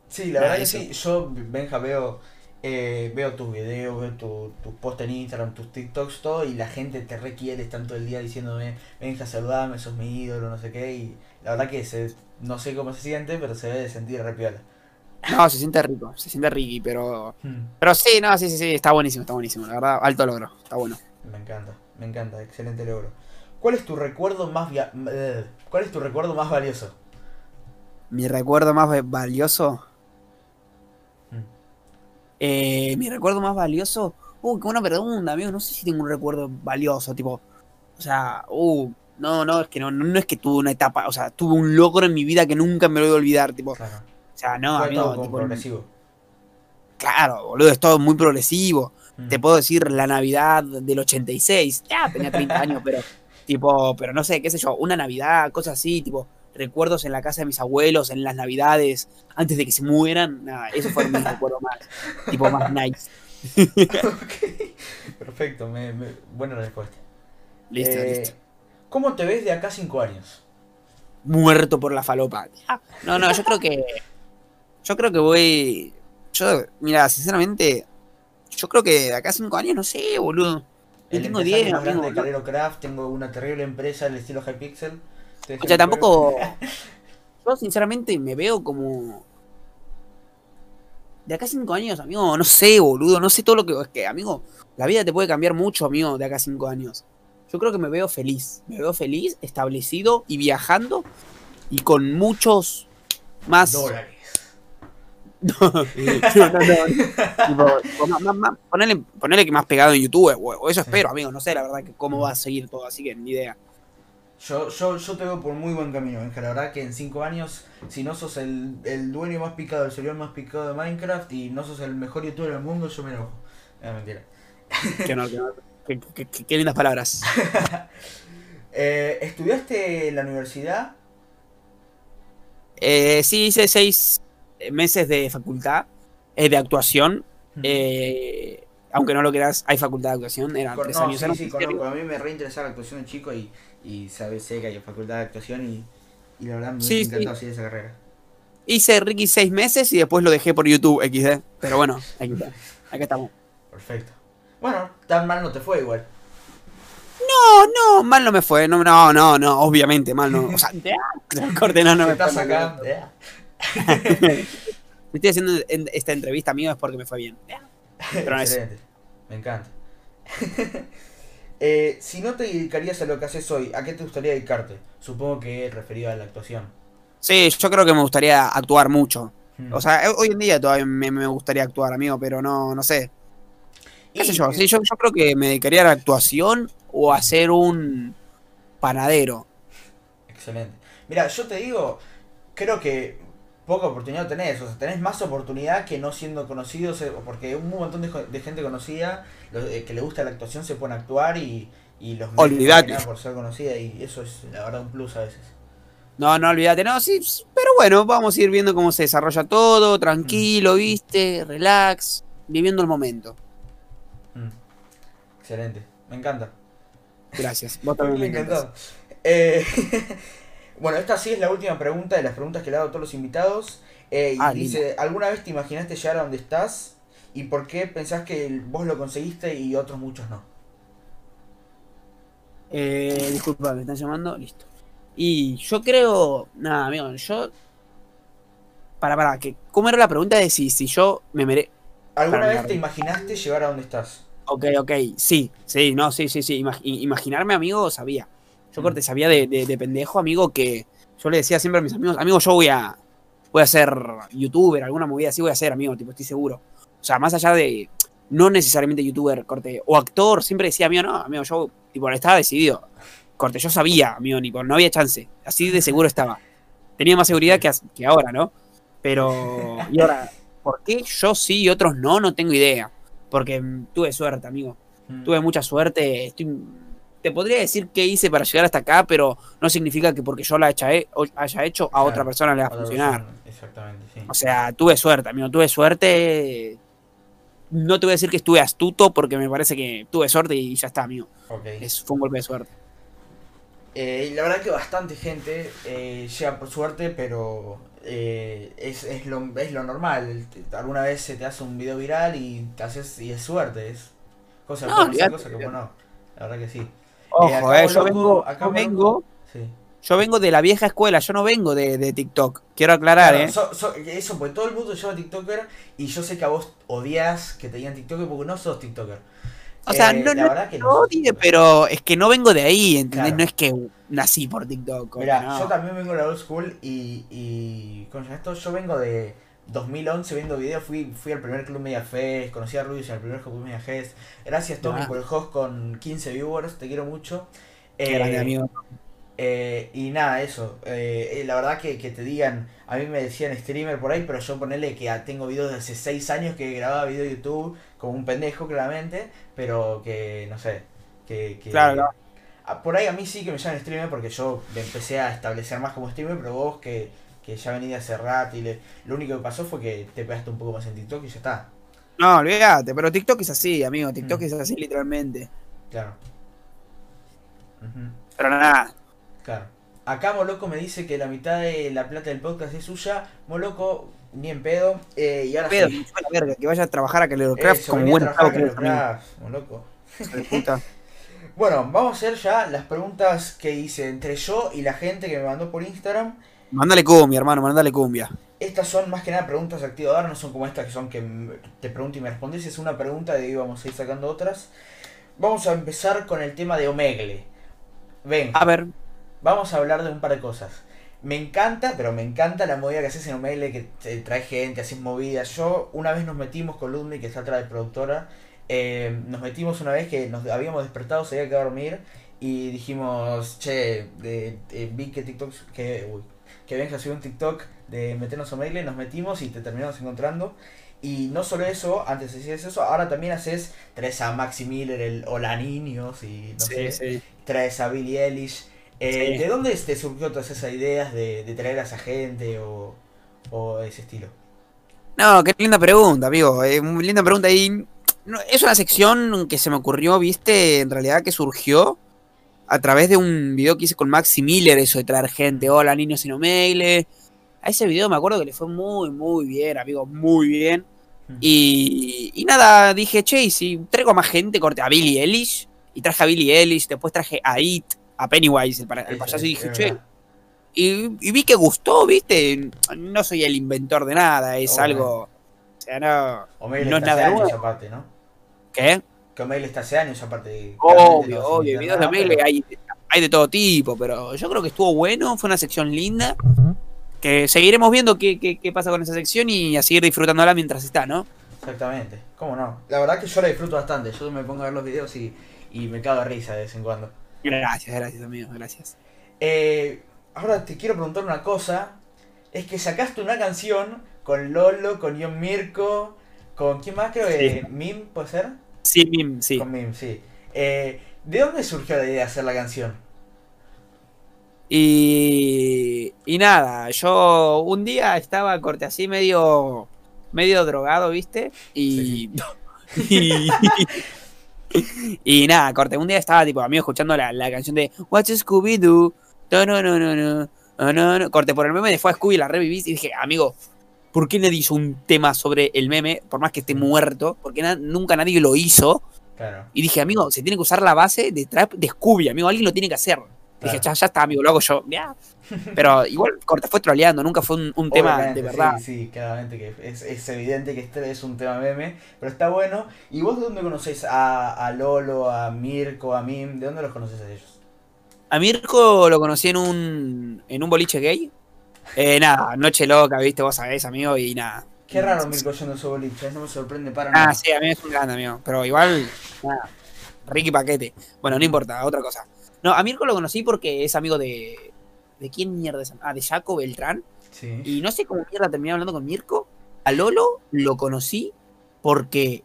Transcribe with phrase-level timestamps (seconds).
[0.08, 0.92] Sí, la verdad que sí.
[0.94, 2.22] Yo, Benja, veo,
[2.62, 6.68] eh, veo tus videos, veo tu- tus posts en Instagram, tus TikToks, todo, y la
[6.68, 10.72] gente te requiere, están todo el día diciéndome, Benja, saludame, sos mi ídolo, no sé
[10.72, 13.90] qué, y la verdad que se, no sé cómo se siente, pero se debe de
[13.90, 14.62] sentir re piola.
[15.30, 17.36] No, se siente rico, se siente riqui, pero.
[17.44, 19.68] Hmm, Pero sí, no, sí, sí, sí, está buenísimo, está buenísimo.
[19.68, 20.98] La verdad, alto logro, está bueno.
[21.32, 23.12] Me encanta, me encanta, excelente logro.
[23.60, 24.92] ¿Cuál es tu recuerdo más via-
[25.70, 26.94] ¿Cuál es tu recuerdo más valioso?
[28.10, 29.84] Mi recuerdo más va- valioso.
[31.32, 31.42] Hmm.
[32.39, 34.13] Eh, mi recuerdo más valioso.
[34.42, 35.51] Uh, qué buena pregunta, amigo.
[35.51, 37.42] No sé si tengo un recuerdo valioso, tipo.
[37.98, 41.08] O sea, uh, no, no, es que no, no, no es que tuve una etapa,
[41.08, 43.54] o sea, tuve un logro en mi vida que nunca me lo voy a olvidar,
[43.54, 43.74] tipo.
[43.74, 43.98] Claro.
[43.98, 45.84] O sea, no, Fue amigo, todo tipo, progresivo.
[46.98, 48.92] claro, boludo, es todo muy progresivo.
[49.30, 51.84] Te puedo decir la Navidad del 86.
[51.90, 53.00] Ya, tenía 30 años, pero
[53.46, 57.22] tipo, pero no sé, qué sé yo, una Navidad, cosas así, tipo, recuerdos en la
[57.22, 61.08] casa de mis abuelos, en las Navidades, antes de que se mueran, nada, eso fue
[61.08, 61.78] mi recuerdo más,
[62.30, 63.10] tipo, más nice.
[64.04, 64.74] Ok,
[65.20, 66.96] Perfecto, me- me- buena respuesta.
[67.70, 68.36] Listo, Eh, listo.
[68.90, 70.44] ¿Cómo te ves de acá cinco años?
[71.24, 72.48] Muerto por la falopa.
[72.68, 73.84] Ah, No, no, yo creo que,
[74.84, 75.94] yo creo que voy,
[76.34, 77.86] yo, mira, sinceramente,
[78.58, 80.64] yo creo que de acá a cinco años, no sé, boludo.
[81.12, 82.16] Yo tengo empresario 10, más grande amigo, de ¿no?
[82.16, 85.00] Calero Craft, tengo una terrible empresa del estilo Hypixel.
[85.62, 86.36] O sea, tampoco.
[87.46, 89.24] Yo, sinceramente, me veo como.
[91.26, 93.20] De acá a cinco años, amigo, no sé, boludo.
[93.20, 93.80] No sé todo lo que.
[93.80, 94.42] Es que, amigo,
[94.76, 97.06] la vida te puede cambiar mucho, amigo, de acá a cinco años.
[97.52, 98.64] Yo creo que me veo feliz.
[98.68, 101.06] Me veo feliz, establecido y viajando.
[101.70, 102.88] Y con muchos
[103.48, 103.72] más.
[103.72, 104.17] Dólares.
[107.50, 108.58] no, no, no.
[108.70, 111.32] Ponele, ponele que más pegado en YouTube, o, eso espero, amigo.
[111.32, 113.58] No sé, la verdad, que cómo va a seguir todo, así que ni idea.
[114.39, 116.42] Yo, yo, yo te veo por muy buen camino, Benja.
[116.42, 119.92] La verdad que en 5 años, si no sos el, el dueño más picado, el
[119.92, 123.13] servidor más picado de Minecraft y no sos el mejor youtuber del mundo, yo me
[123.13, 123.32] enojo.
[123.82, 124.24] Es mentira.
[125.06, 125.56] Qué honor, qué honor.
[125.88, 127.22] Qué- qué- qué- qué lindas palabras.
[128.80, 130.92] Eh, ¿Estudiaste en la universidad?
[132.75, 134.22] Eh, sí, hice seis
[134.72, 135.86] meses de facultad
[136.36, 137.24] eh, de actuación.
[137.64, 140.56] Eh, aunque no lo creas, hay facultad de actuación.
[140.56, 141.20] Eran Con- tres no, años.
[141.20, 141.84] sí, sí, conozco.
[141.86, 143.52] A mí me reinteresa la actuación de chico y,
[143.84, 145.84] y sabes, sé que hay facultad de actuación y,
[146.40, 147.96] y la verdad me Sí, seguir esa carrera.
[148.66, 151.42] Hice Ricky seis meses y después lo dejé por YouTube XD.
[151.60, 152.48] Pero bueno, aquí está.
[152.92, 153.32] Acá estamos.
[153.72, 154.12] Perfecto.
[154.60, 156.06] Bueno, tan mal no te fue igual.
[157.20, 158.68] No, no, mal no me fue.
[158.68, 160.48] No, no, no, no, obviamente, mal no.
[160.54, 160.72] O sea,
[161.58, 162.80] corte, no, no me estás acá.
[163.60, 164.46] Eh.
[165.14, 167.38] Me estoy haciendo en- esta entrevista, amigo, es porque me fue bien.
[168.14, 168.84] Pero no es- Excelente.
[169.30, 169.70] Me encanta.
[171.60, 174.78] Eh, si no te dedicarías a lo que haces hoy, ¿a qué te gustaría dedicarte?
[175.00, 176.66] Supongo que referido a la actuación.
[177.20, 179.34] Sí, yo creo que me gustaría actuar mucho.
[179.58, 179.74] Hmm.
[179.74, 182.84] O sea, eh, hoy en día todavía me, me gustaría actuar, amigo, pero no, no
[182.84, 183.10] sé.
[184.14, 184.52] ¿Qué sé yo?
[184.54, 184.78] Sí, yo?
[184.84, 188.14] Yo creo que me dedicaría a la actuación o a ser un
[188.80, 189.48] panadero.
[190.28, 190.76] Excelente.
[191.08, 191.98] Mira, yo te digo,
[192.54, 193.18] creo que
[193.68, 197.70] poca oportunidad tenés, o sea, tenés más oportunidad que no siendo conocido, se- porque un
[197.70, 201.70] montón de, gente conocida eh, que le gusta la actuación se pone a actuar y,
[202.00, 205.42] y los nada por ser conocida y eso es la verdad un plus a veces.
[206.18, 207.20] No, no olvídate, no, sí,
[207.54, 212.88] pero bueno, vamos a ir viendo cómo se desarrolla todo, tranquilo, viste, relax, viviendo el
[212.88, 213.36] momento.
[214.34, 214.48] Mm.
[215.42, 216.50] Excelente, me encanta.
[217.38, 218.74] Gracias, vos también me Me encantó.
[219.24, 219.64] Eh,
[220.80, 223.02] bueno, esta sí es la última pregunta de las preguntas que le hago a todos
[223.02, 223.82] los invitados.
[224.12, 226.96] Eh, y Ah, dice, ¿alguna vez te imaginaste llegar a donde estás?
[227.34, 230.44] ¿Y por qué pensás que vos lo conseguiste y otros muchos no?
[232.70, 234.66] Eh, disculpa, me están llamando, listo.
[235.16, 237.50] Y yo creo, nada, amigo, yo...
[239.00, 241.72] Para, para, que, ¿cómo era la pregunta de si, si yo me merezco?
[242.16, 244.26] ¿Alguna Para vez te imaginaste llegar a donde estás?
[244.50, 246.62] Ok, ok, sí, sí, no, sí, sí, sí.
[246.64, 248.28] Imag- imaginarme, amigo, sabía.
[248.78, 250.86] Yo corte sabía de, de, de pendejo, amigo, que
[251.18, 252.96] yo le decía siempre a mis amigos, amigo, yo voy a
[253.52, 253.92] voy a ser
[254.32, 256.62] youtuber, alguna movida así voy a ser, amigo, tipo, estoy seguro.
[257.00, 257.90] O sea, más allá de
[258.30, 262.88] no necesariamente youtuber, corte, o actor, siempre decía, amigo, no, amigo, yo, tipo, estaba decidido.
[263.36, 265.28] Corte, yo sabía, amigo, tipo, no había chance.
[265.44, 266.38] Así de seguro estaba.
[266.98, 268.52] Tenía más seguridad que, que ahora, ¿no?
[269.02, 270.30] Pero, y ahora,
[270.62, 272.20] ¿por qué yo sí y otros no?
[272.20, 272.92] No tengo idea.
[273.30, 274.78] Porque tuve suerte, amigo
[275.10, 275.24] Mm.
[275.24, 276.26] tuve mucha suerte.
[276.26, 276.46] Estoy,
[277.28, 280.58] te podría decir qué hice para llegar hasta acá, pero no significa que porque yo
[280.58, 280.90] la haya,
[281.36, 283.26] haya hecho, a Claro, otra persona le va a funcionar.
[283.26, 284.22] persona, Exactamente, sí.
[284.30, 286.80] O sea, tuve suerte, amigo, tuve suerte.
[287.70, 290.76] No te voy a decir que estuve astuto porque me parece que tuve suerte y
[290.76, 291.28] ya está, amigo.
[291.50, 291.66] Ok.
[291.66, 292.72] Es, fue un golpe de suerte.
[293.96, 299.58] Eh, la verdad que bastante gente eh, llega por suerte, pero eh, es, es, lo,
[299.58, 300.48] es lo normal.
[300.72, 304.12] Alguna vez se te hace un video viral y te haces y es suerte, es
[304.68, 305.92] cosa No, cosa no.
[306.36, 306.88] La verdad que sí.
[307.32, 309.60] Ojo, acá eh, yo loco, vengo, yo vengo, Sí.
[310.04, 312.62] yo vengo de la vieja escuela, yo no vengo de, de TikTok.
[312.76, 313.52] Quiero aclarar, Claro, eh.
[313.52, 316.74] so- so- eso, pues todo el mundo lleva TikToker y yo sé que a vos
[316.88, 319.20] odias que te digan TikToker porque no sos TikToker.
[319.90, 322.54] O sea, Eh, no, la no, verdad que no odie, pero es que no vengo
[322.54, 323.30] de ahí, ¿entendés?
[323.32, 323.38] Claro.
[323.38, 323.74] No es que
[324.10, 325.16] nací por TikTok.
[325.18, 325.60] Mira, no.
[325.60, 328.54] yo también vengo de la old school y, y ¿cómo se llama esto?
[328.54, 329.34] Yo vengo de
[329.67, 333.41] 2011 viendo videos, fui, fui al primer Club Media Fest, conocí a Rubius el primer
[333.41, 334.15] Club Media Fest.
[334.45, 335.08] Gracias Tommy Ah.
[335.08, 337.47] por el host con 15 viewers, te quiero mucho.
[337.97, 338.69] Eh, grande, amigo.
[339.38, 340.80] eh, y nada, eso.
[340.86, 344.23] eh, eh, la verdad que, que te digan, a mí me decían streamer por ahí,
[344.25, 347.77] pero yo ponerle que tengo videos de hace 6 años que grababa video de YouTube
[347.99, 350.82] como un pendejo claramente, pero que no sé,
[351.27, 351.60] que...
[351.63, 352.12] que Claro, claro.
[352.84, 355.80] Por ahí a mí sí que me llaman streamer porque yo me empecé a establecer
[355.80, 357.10] más como streamer, pero vos que,
[357.48, 360.26] que ya venís de hace rato y le, lo único que pasó fue que te
[360.26, 361.70] pegaste un poco más en TikTok y ya está.
[362.20, 364.12] No, olvídate, pero TikTok es así, amigo.
[364.12, 364.44] TikTok Mm.
[364.44, 365.50] es así literalmente.
[365.90, 366.14] Claro.
[368.36, 368.92] Pero nada.
[369.44, 369.66] claro.
[370.04, 373.26] Acá Moloco me dice que la mitad de la plata del podcast es suya.
[373.48, 375.00] Moloco, ni en pedo.
[375.16, 376.06] Eh, y ahora Pedo, sí.
[376.22, 378.72] la verga, que vaya a trabajar a Calorocraft Eso, como buen con que
[379.42, 379.86] Moloco.
[380.50, 380.82] Puta.
[381.58, 385.40] Bueno, vamos a hacer ya las preguntas que hice entre yo y la gente que
[385.40, 386.36] me mandó por Instagram.
[386.71, 388.30] Mándale cumbia, hermano, mándale cumbia.
[388.60, 391.21] Estas son más que nada preguntas activadoras, no son como estas que son que
[391.80, 392.65] te pregunto y me respondes.
[392.65, 394.69] Es una pregunta ahí vamos a ir sacando otras.
[395.38, 397.45] Vamos a empezar con el tema de Omegle.
[398.25, 398.88] Ven, A ver,
[399.41, 400.84] vamos a hablar de un par de cosas.
[401.23, 404.82] Me encanta, pero me encanta la movida que haces en Omegle, que te trae gente,
[404.82, 405.56] haces movidas.
[405.56, 408.30] Yo una vez nos metimos con Ludmi, que está atrás de productora.
[408.69, 411.99] eh, nos metimos una vez que nos habíamos despertado, se había que dormir.
[412.39, 416.23] Y dijimos, che, de, de- vi que TikTok, que, uy,
[416.67, 420.56] que Benja subió un TikTok de meternos a Omegle, nos metimos y te terminamos encontrando.
[421.01, 425.25] Y no solo eso, antes hacías eso, ahora también haces, traes a Maxi Miller, el
[425.27, 427.23] Hola Niños y no sé sí.
[427.45, 428.65] traes a Billie Eilish.
[428.99, 429.38] Eh, Sí.
[429.38, 432.95] ¿De dónde te surgió todas esas ideas de, de traer a esa gente o,
[433.51, 434.27] o ese estilo?
[435.17, 436.63] No, qué linda pregunta, amigo.
[436.63, 437.49] eh, muy linda pregunta.
[437.49, 437.69] Y
[438.25, 441.97] no, es una sección que se me ocurrió, viste, en realidad que surgió
[442.67, 445.95] a través de un video que hice con Maxi Miller, eso de traer gente, hola
[445.95, 447.08] niños sin Omegle.
[447.62, 450.86] A ese video me acuerdo que le fue muy, muy bien, amigo, muy bien.
[451.41, 456.01] Y, y nada, dije, che, y si traigo más gente, corte a Billie Eilish, y
[456.01, 457.84] traje a Billie Eilish, después traje a It,
[458.17, 459.97] a Pennywise, el, para- el payaso, y dije, che,
[460.73, 465.30] y, y vi que gustó, viste, no soy el inventor de nada, es algo, o
[465.80, 466.45] sea, no,
[466.86, 467.49] no es nada nuevo.
[467.89, 468.06] ¿no?
[468.71, 469.01] ¿qué?
[469.38, 470.73] Que Omegle está hace años aparte.
[470.80, 472.65] Obvio, obvio, videos de Omegle pero- hay,
[473.08, 476.36] hay de todo tipo, pero yo creo que estuvo bueno, fue una sección linda,
[477.21, 480.84] que seguiremos viendo qué, qué, qué pasa con esa sección y a seguir disfrutándola mientras
[480.84, 481.28] está, ¿no?
[481.60, 482.82] Exactamente, ¿cómo no?
[482.89, 485.32] La verdad que yo la disfruto bastante, yo me pongo a ver los videos y,
[485.71, 487.12] y me cago de risa de vez en cuando.
[487.43, 488.97] Gracias, gracias, amigo, gracias.
[489.39, 490.02] Eh,
[490.34, 491.91] ahora te quiero preguntar una cosa,
[492.52, 496.17] es que sacaste una canción con Lolo, con Ion Mirko,
[496.56, 497.67] con quién más creo que Sí.
[497.69, 498.47] Mim, ¿puede ser?
[498.88, 499.58] Sí, Mim, sí.
[499.58, 500.21] Con Mim, sí.
[500.54, 502.95] Eh, ¿De dónde surgió la idea de hacer la canción?
[504.69, 509.88] Y, y nada, yo un día estaba corte así medio
[510.34, 511.52] medio drogado, ¿viste?
[511.73, 512.30] Y
[513.10, 513.50] y,
[515.23, 518.78] y nada, corte, un día estaba tipo amigo escuchando la, la canción de What's Scooby
[518.78, 519.13] Doo.
[519.52, 520.50] No, no, no, no, no.
[520.78, 521.32] no, no, no.
[521.32, 523.56] Corte por el meme de fue a Scooby la reviví y dije, amigo,
[524.17, 526.23] ¿por qué nadie hizo un tema sobre el meme?
[526.27, 529.03] Por más que esté muerto, porque na- nunca nadie lo hizo.
[529.36, 529.65] Claro.
[529.75, 532.65] Y dije, amigo, se tiene que usar la base de trap de Scooby, amigo, alguien
[532.65, 533.19] lo tiene que hacer.
[533.62, 534.84] Dije, ya, ya está, amigo, lo hago yo.
[534.89, 535.15] Ya.
[535.75, 538.80] Pero igual, corte, fue troleando, nunca fue un, un tema de verdad.
[538.80, 542.49] Sí, sí, claramente que es, es evidente que este es un tema meme, pero está
[542.49, 542.88] bueno.
[543.12, 546.60] ¿Y vos de dónde conocés a, a Lolo, a Mirko, a Mim?
[546.60, 547.60] ¿De dónde los conoces a ellos?
[548.32, 551.32] A Mirko lo conocí en un, en un boliche gay.
[551.95, 554.65] Eh, nada, noche loca, viste, vos sabés, amigo, y nada.
[554.88, 557.30] Qué raro Mirko yendo a su boliche, no me sorprende para nada.
[557.30, 558.39] Ah, sí, a mí es un grande, amigo.
[558.43, 559.08] Pero igual,
[559.43, 559.69] nada.
[560.28, 560.93] Ricky Paquete.
[561.21, 562.26] Bueno, no importa, otra cosa.
[562.63, 564.73] No, a Mirko lo conocí porque es amigo de.
[565.19, 565.93] ¿De quién mierda es?
[566.02, 567.04] Ah, de Jaco Beltrán.
[567.32, 567.62] Sí.
[567.65, 569.47] Y no sé cómo mierda terminé hablando con Mirko.
[569.84, 571.34] A Lolo lo conocí
[571.82, 572.43] porque.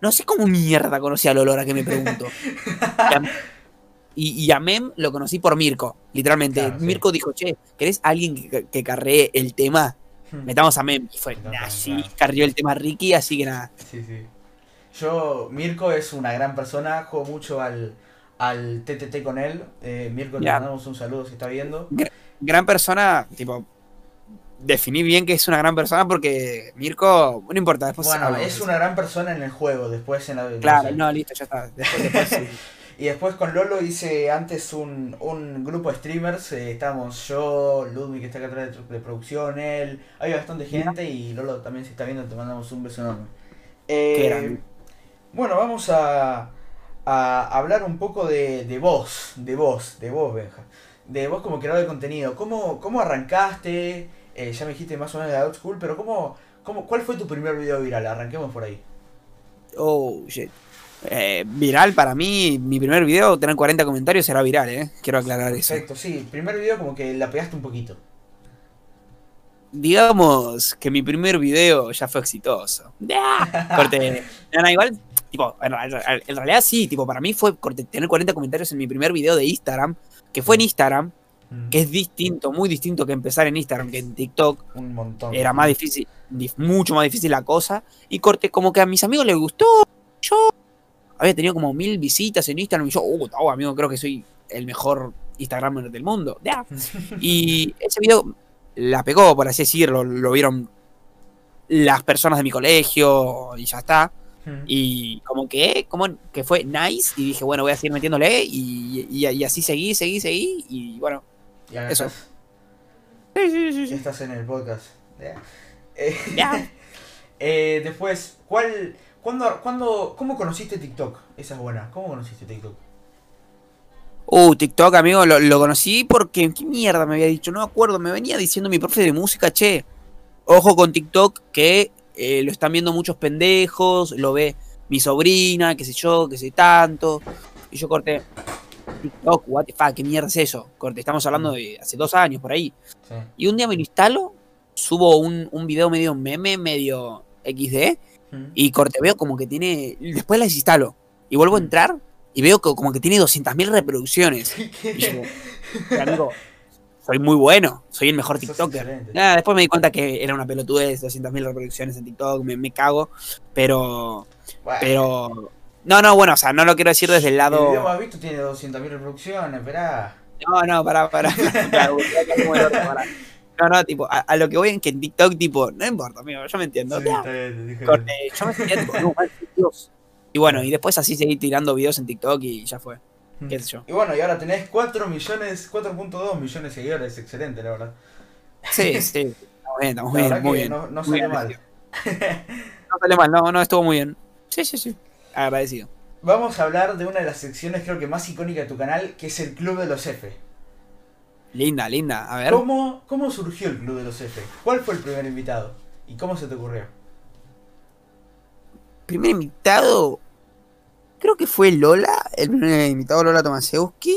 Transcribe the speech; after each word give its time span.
No 0.00 0.10
sé 0.12 0.24
cómo 0.24 0.46
mierda 0.46 0.98
conocí 0.98 1.28
a 1.28 1.34
Lolo 1.34 1.50
ahora 1.52 1.64
que 1.64 1.74
me 1.74 1.84
pregunto. 1.84 2.26
Y 4.14 4.28
a- 4.28 4.40
y, 4.40 4.44
y 4.46 4.50
a 4.52 4.60
Mem 4.60 4.92
lo 4.96 5.12
conocí 5.12 5.38
por 5.38 5.56
Mirko, 5.56 5.96
literalmente. 6.12 6.60
Claro, 6.60 6.78
sí. 6.80 6.86
Mirko 6.86 7.12
dijo, 7.12 7.32
che, 7.32 7.56
¿querés 7.78 8.00
alguien 8.02 8.48
que, 8.50 8.66
que 8.66 8.82
carree 8.84 9.30
el 9.34 9.54
tema? 9.54 9.96
Hmm. 10.32 10.44
Metamos 10.44 10.76
a 10.78 10.82
Mem. 10.82 11.08
Y 11.12 11.18
fue, 11.18 11.36
Metamos, 11.36 11.60
nah, 11.60 11.68
sí, 11.70 11.94
claro. 11.94 12.08
carrió 12.16 12.44
el 12.44 12.54
tema 12.54 12.74
Ricky, 12.74 13.14
así 13.14 13.38
que 13.38 13.44
nada. 13.46 13.70
Sí, 13.90 14.02
sí. 14.02 14.26
Yo, 14.98 15.48
Mirko 15.52 15.92
es 15.92 16.12
una 16.12 16.32
gran 16.32 16.54
persona, 16.54 17.04
juego 17.04 17.26
mucho 17.26 17.60
al, 17.60 17.94
al 18.38 18.82
TTT 18.84 19.22
con 19.22 19.38
él. 19.38 19.64
Eh, 19.82 20.10
Mirko, 20.12 20.38
le 20.40 20.50
mandamos 20.50 20.86
un 20.86 20.94
saludo 20.94 21.24
si 21.26 21.32
está 21.32 21.46
viendo. 21.46 21.88
Gran 22.40 22.66
persona, 22.66 23.28
tipo. 23.36 23.64
Definí 24.58 25.02
bien 25.02 25.24
que 25.24 25.32
es 25.32 25.48
una 25.48 25.56
gran 25.56 25.74
persona 25.74 26.06
porque 26.06 26.72
Mirko, 26.76 27.44
no 27.50 27.56
importa, 27.58 27.86
después 27.86 28.06
Bueno, 28.08 28.36
es 28.36 28.60
una 28.60 28.74
gran 28.74 28.94
persona 28.94 29.32
en 29.34 29.42
el 29.42 29.50
juego, 29.50 29.88
después 29.88 30.28
en 30.28 30.36
la... 30.36 30.50
no 30.50 30.60
Claro, 30.60 30.88
sé. 30.90 30.94
no, 30.94 31.10
listo, 31.12 31.32
ya 31.32 31.44
está. 31.44 31.68
Después, 31.74 32.02
después 32.02 32.28
sí. 32.28 32.36
Y 33.00 33.06
después 33.06 33.34
con 33.36 33.54
Lolo 33.54 33.80
hice 33.80 34.30
antes 34.30 34.74
un, 34.74 35.16
un 35.20 35.64
grupo 35.64 35.90
de 35.90 35.96
streamers. 35.96 36.52
eh, 36.52 36.72
estábamos 36.72 37.28
yo, 37.28 37.86
Ludwig 37.90 38.20
que 38.20 38.26
está 38.26 38.36
acá 38.40 38.48
atrás 38.48 38.76
de, 38.76 38.94
de 38.94 39.00
producción, 39.00 39.58
él. 39.58 40.04
Hay 40.18 40.34
bastante 40.34 40.66
gente 40.66 41.08
y 41.08 41.32
Lolo 41.32 41.62
también 41.62 41.86
si 41.86 41.92
está 41.92 42.04
viendo 42.04 42.24
te 42.24 42.34
mandamos 42.36 42.70
un 42.72 42.82
beso 42.82 43.00
enorme. 43.00 43.24
Eh, 43.88 44.58
bueno, 45.32 45.56
vamos 45.56 45.88
a, 45.88 46.50
a 47.06 47.58
hablar 47.58 47.84
un 47.84 47.96
poco 47.96 48.26
de, 48.26 48.66
de 48.66 48.78
vos, 48.78 49.32
de 49.36 49.56
vos, 49.56 49.96
de 49.98 50.10
vos, 50.10 50.34
Benja. 50.34 50.62
De 51.06 51.26
vos 51.26 51.40
como 51.40 51.58
creador 51.58 51.80
de 51.80 51.88
contenido. 51.88 52.36
¿Cómo, 52.36 52.80
cómo 52.82 53.00
arrancaste? 53.00 54.10
Eh, 54.34 54.52
ya 54.52 54.66
me 54.66 54.72
dijiste 54.72 54.98
más 54.98 55.14
o 55.14 55.18
menos 55.20 55.32
de 55.32 55.38
Out 55.38 55.54
School, 55.54 55.78
pero 55.80 55.96
¿cómo, 55.96 56.36
cómo, 56.62 56.86
¿cuál 56.86 57.00
fue 57.00 57.16
tu 57.16 57.26
primer 57.26 57.56
video 57.56 57.80
viral? 57.80 58.06
Arranquemos 58.06 58.52
por 58.52 58.64
ahí. 58.64 58.78
Oh, 59.78 60.26
shit. 60.28 60.50
Eh, 61.04 61.44
viral 61.46 61.94
para 61.94 62.14
mí, 62.14 62.58
mi 62.62 62.78
primer 62.78 63.04
video, 63.04 63.38
tener 63.38 63.56
40 63.56 63.84
comentarios 63.84 64.26
será 64.26 64.42
viral, 64.42 64.68
¿eh? 64.68 64.90
Quiero 65.02 65.18
aclarar 65.18 65.52
eso. 65.54 65.72
Perfecto, 65.72 65.94
sí. 65.96 66.26
Primer 66.30 66.58
video 66.58 66.76
como 66.78 66.94
que 66.94 67.14
la 67.14 67.30
pegaste 67.30 67.56
un 67.56 67.62
poquito. 67.62 67.96
Digamos 69.72 70.74
que 70.74 70.90
mi 70.90 71.02
primer 71.02 71.38
video 71.38 71.92
ya 71.92 72.08
fue 72.08 72.20
exitoso. 72.20 72.92
¡Ah! 73.14 73.68
Corte. 73.76 74.24
No, 74.52 74.62
no, 74.62 74.70
igual, 74.70 74.98
tipo, 75.30 75.56
en, 75.62 75.72
real- 75.72 76.22
en 76.26 76.36
realidad 76.36 76.60
sí, 76.60 76.88
tipo, 76.88 77.06
para 77.06 77.20
mí 77.20 77.32
fue 77.34 77.56
corte, 77.56 77.84
tener 77.84 78.08
40 78.08 78.32
comentarios 78.34 78.72
en 78.72 78.78
mi 78.78 78.86
primer 78.88 79.12
video 79.12 79.36
de 79.36 79.44
Instagram, 79.44 79.94
que 80.32 80.42
fue 80.42 80.56
en 80.56 80.62
Instagram, 80.62 81.12
Mm. 81.52 81.68
que 81.68 81.80
es 81.80 81.90
distinto, 81.90 82.52
muy 82.52 82.68
distinto 82.68 83.04
que 83.04 83.12
empezar 83.12 83.44
en 83.48 83.56
Instagram, 83.56 83.90
que 83.90 83.98
en 83.98 84.14
TikTok 84.14 84.66
Un 84.76 84.94
montón. 84.94 85.34
era 85.34 85.52
más 85.52 85.66
difícil, 85.66 86.06
dif- 86.32 86.54
mucho 86.56 86.94
más 86.94 87.02
difícil 87.02 87.28
la 87.32 87.42
cosa. 87.42 87.82
Y 88.08 88.20
corte, 88.20 88.50
como 88.50 88.72
que 88.72 88.80
a 88.80 88.86
mis 88.86 89.02
amigos 89.02 89.26
les 89.26 89.34
gustó. 89.34 89.66
Yo 90.22 90.50
había 91.20 91.34
tenido 91.34 91.54
como 91.54 91.72
mil 91.74 91.98
visitas 91.98 92.48
en 92.48 92.58
Instagram 92.58 92.88
y 92.88 92.90
yo, 92.90 93.02
uh, 93.02 93.28
oh, 93.38 93.50
amigo, 93.50 93.74
creo 93.74 93.88
que 93.88 93.96
soy 93.96 94.24
el 94.48 94.66
mejor 94.66 95.12
Instagramer 95.38 95.90
del 95.90 96.02
mundo. 96.02 96.38
Ya. 96.42 96.64
Y 97.20 97.74
ese 97.78 98.00
video 98.00 98.34
la 98.76 99.02
pegó, 99.04 99.36
por 99.36 99.46
así 99.46 99.62
decirlo, 99.62 100.02
lo 100.02 100.32
vieron 100.32 100.68
las 101.68 102.02
personas 102.02 102.38
de 102.38 102.42
mi 102.42 102.50
colegio 102.50 103.50
y 103.56 103.64
ya 103.64 103.78
está. 103.78 104.12
Mm. 104.44 104.62
Y 104.66 105.20
como 105.20 105.48
que, 105.48 105.86
como 105.88 106.06
que 106.32 106.42
fue 106.42 106.64
nice 106.64 107.12
y 107.16 107.26
dije, 107.26 107.44
bueno, 107.44 107.62
voy 107.62 107.72
a 107.72 107.76
seguir 107.76 107.92
metiéndole 107.92 108.42
y, 108.42 109.06
y- 109.10 109.26
y 109.28 109.44
así 109.44 109.60
seguí, 109.62 109.94
seguí, 109.94 110.18
seguí 110.20 110.64
y 110.68 110.98
bueno. 110.98 111.22
Y 111.70 111.76
acá 111.76 111.90
eso. 111.90 112.06
estás, 112.06 112.26
Sí, 113.36 113.48
sí, 113.72 113.86
sí, 113.86 113.94
estás 113.94 114.20
en 114.22 114.32
el 114.32 114.44
podcast. 114.44 114.86
Eh, 115.20 116.16
eh, 117.38 117.80
después, 117.84 118.38
¿cuál, 118.46 118.96
cuándo, 119.22 119.60
cuándo, 119.62 120.14
¿cómo 120.16 120.36
conociste 120.36 120.78
TikTok? 120.78 121.18
Esa 121.36 121.54
es 121.54 121.60
buena. 121.60 121.90
¿Cómo 121.92 122.08
conociste 122.08 122.44
TikTok? 122.46 122.74
Uh, 124.26 124.54
TikTok, 124.54 124.94
amigo, 124.94 125.26
lo, 125.26 125.40
lo 125.40 125.58
conocí 125.58 126.04
porque, 126.04 126.52
¿qué 126.54 126.64
mierda 126.64 127.04
me 127.04 127.14
había 127.14 127.26
dicho? 127.26 127.50
No 127.50 127.58
me 127.58 127.64
acuerdo, 127.64 127.98
me 127.98 128.12
venía 128.12 128.36
diciendo 128.36 128.70
mi 128.70 128.78
profe 128.78 129.02
de 129.02 129.12
música, 129.12 129.50
che, 129.50 129.84
ojo 130.44 130.76
con 130.76 130.92
TikTok, 130.92 131.40
que 131.50 131.90
eh, 132.14 132.42
lo 132.44 132.52
están 132.52 132.70
viendo 132.70 132.92
muchos 132.92 133.16
pendejos, 133.16 134.12
lo 134.12 134.32
ve 134.32 134.54
mi 134.88 135.00
sobrina, 135.00 135.74
qué 135.74 135.84
sé 135.84 135.92
yo, 135.92 136.28
qué 136.28 136.38
sé 136.38 136.52
tanto. 136.52 137.20
Y 137.72 137.76
yo 137.76 137.88
corté, 137.88 138.22
TikTok, 139.02 139.44
what 139.48 139.64
the 139.64 139.72
fuck, 139.72 139.94
¿qué 139.94 140.04
mierda 140.04 140.28
es 140.28 140.36
eso? 140.36 140.68
Corte, 140.78 141.00
estamos 141.00 141.26
hablando 141.26 141.52
de 141.52 141.78
hace 141.80 141.96
dos 141.96 142.14
años 142.14 142.40
por 142.40 142.52
ahí. 142.52 142.72
Sí. 143.08 143.14
Y 143.36 143.46
un 143.48 143.56
día 143.56 143.66
me 143.66 143.74
lo 143.74 143.80
instalo, 143.80 144.34
subo 144.74 145.16
un, 145.16 145.48
un 145.50 145.66
video 145.66 145.90
medio 145.90 146.14
meme, 146.14 146.56
medio 146.56 147.24
XD, 147.44 147.98
Mm. 148.32 148.44
y 148.54 148.70
corte, 148.70 148.98
veo 149.02 149.16
como 149.16 149.36
que 149.36 149.46
tiene. 149.46 149.96
Después 150.00 150.38
la 150.38 150.44
desinstalo. 150.44 150.94
Y 151.28 151.36
vuelvo 151.36 151.56
a 151.56 151.58
entrar 151.60 151.96
y 152.34 152.42
veo 152.42 152.60
que 152.60 152.74
como 152.74 152.92
que 152.92 153.00
tiene 153.00 153.18
200.000 153.18 153.70
reproducciones. 153.70 154.54
Y 154.84 154.98
yo, 154.98 155.08
"Eh, 155.90 156.00
amigo, 156.00 156.30
soy 157.04 157.18
muy 157.18 157.34
bueno, 157.36 157.84
soy 157.90 158.08
el 158.10 158.16
mejor 158.16 158.38
TikToker. 158.38 159.10
Nada, 159.14 159.34
después 159.36 159.54
me 159.54 159.62
di 159.62 159.68
cuenta 159.68 159.90
que 159.90 160.22
era 160.22 160.34
una 160.34 160.46
pelotudez, 160.46 161.02
200.000 161.02 161.44
reproducciones 161.44 161.96
en 161.96 162.04
TikTok, 162.04 162.44
me, 162.44 162.56
me 162.56 162.70
cago. 162.70 163.10
Pero, 163.54 164.26
Bueno, 164.64 164.78
pero. 164.80 165.50
No, 165.84 166.02
no, 166.02 166.14
bueno, 166.14 166.34
o 166.34 166.36
sea, 166.36 166.52
no 166.52 166.64
lo 166.64 166.74
quiero 166.76 166.90
decir 166.90 167.10
desde 167.10 167.28
el 167.28 167.40
El 167.40 167.50
video 167.50 167.72
lado. 167.72 167.82
más 167.84 167.98
visto 167.98 168.18
tiene 168.18 168.38
200.000 168.38 168.88
reproducciones, 168.90 169.58
esperá. 169.60 170.16
No, 170.46 170.62
no, 170.62 170.84
pará, 170.84 171.08
pará. 171.10 171.30
El 171.36 171.90
orto, 172.48 172.78
pará. 172.86 173.04
No, 173.60 173.68
no, 173.68 173.84
tipo, 173.84 174.06
a, 174.10 174.20
a 174.20 174.36
lo 174.36 174.48
que 174.48 174.56
voy 174.56 174.70
en 174.70 174.80
que 174.80 174.88
en 174.90 175.00
TikTok, 175.00 175.36
tipo, 175.36 175.70
no 175.70 175.86
importa, 175.86 176.20
amigo, 176.20 176.46
yo 176.46 176.58
me 176.58 176.64
entiendo. 176.64 176.98
Sí, 177.00 177.04
Ya, 177.06 177.16
está 177.18 177.32
bien, 177.32 177.56
te 177.56 177.66
dije 177.66 177.84
corte, 177.84 178.04
bien. 178.04 178.34
yo 178.34 178.46
me 178.46 178.54
sentía 178.54 178.80
tipo, 178.80 179.00
no, 179.00 179.14
mal, 179.16 179.30
Dios. 179.56 179.92
Y 180.32 180.38
bueno, 180.38 180.62
y 180.62 180.70
después 180.70 180.96
así 180.98 181.16
seguí 181.16 181.36
tirando 181.36 181.74
videos 181.74 181.98
en 181.98 182.06
TikTok 182.06 182.42
y 182.42 182.64
ya 182.64 182.78
fue. 182.78 182.98
qué 183.48 183.58
sé 183.58 183.68
yo. 183.72 183.84
Y 183.86 183.92
bueno, 183.92 184.14
y 184.16 184.20
ahora 184.20 184.38
tenés 184.38 184.68
4 184.70 185.06
millones, 185.08 185.70
4.2 185.72 186.40
millones 186.40 186.62
de 186.62 186.70
seguidores, 186.82 187.18
excelente, 187.18 187.62
la 187.62 187.70
verdad. 187.72 187.94
Sí, 188.70 188.92
sí, 189.02 189.18
estamos 189.20 189.78
bien, 189.80 189.90
estamos 189.90 190.12
bien, 190.14 190.42
muy 190.42 190.58
bien. 190.58 190.70
no, 190.70 190.86
no 190.88 191.02
bien, 191.02 191.28
mal. 191.30 191.58
No 192.90 192.98
salió 193.00 193.16
mal, 193.16 193.30
no, 193.30 193.52
no, 193.52 193.60
estuvo 193.62 193.82
muy 193.82 193.96
bien. 193.96 194.16
Sí, 194.48 194.64
sí, 194.64 194.78
sí. 194.78 194.96
Agradecido. 195.34 195.88
Vamos 196.22 196.58
a 196.58 196.64
hablar 196.64 196.96
de 196.98 197.06
una 197.06 197.20
de 197.20 197.26
las 197.26 197.38
secciones 197.38 197.82
creo 197.84 197.98
que 197.98 198.06
más 198.06 198.28
icónicas 198.28 198.64
de 198.64 198.68
tu 198.68 198.76
canal, 198.76 199.14
que 199.16 199.28
es 199.28 199.40
el 199.40 199.54
Club 199.54 199.78
de 199.78 199.86
los 199.86 200.06
F. 200.06 200.32
Linda, 201.52 201.88
linda. 201.88 202.32
A 202.32 202.38
ver. 202.38 202.52
¿Cómo, 202.52 203.02
¿Cómo 203.06 203.30
surgió 203.30 203.68
el 203.70 203.78
Club 203.78 203.98
de 203.98 204.04
los 204.04 204.20
F? 204.20 204.40
¿Cuál 204.62 204.80
fue 204.80 204.94
el 204.94 205.00
primer 205.00 205.24
invitado? 205.26 205.74
¿Y 206.06 206.16
cómo 206.16 206.36
se 206.36 206.46
te 206.46 206.54
ocurrió? 206.54 206.84
primer 209.06 209.32
invitado, 209.32 210.20
creo 211.18 211.34
que 211.36 211.48
fue 211.48 211.72
Lola, 211.72 212.16
el 212.36 212.48
primer 212.50 212.90
invitado 212.92 213.24
Lola 213.24 213.42
Tomasewski, 213.42 214.16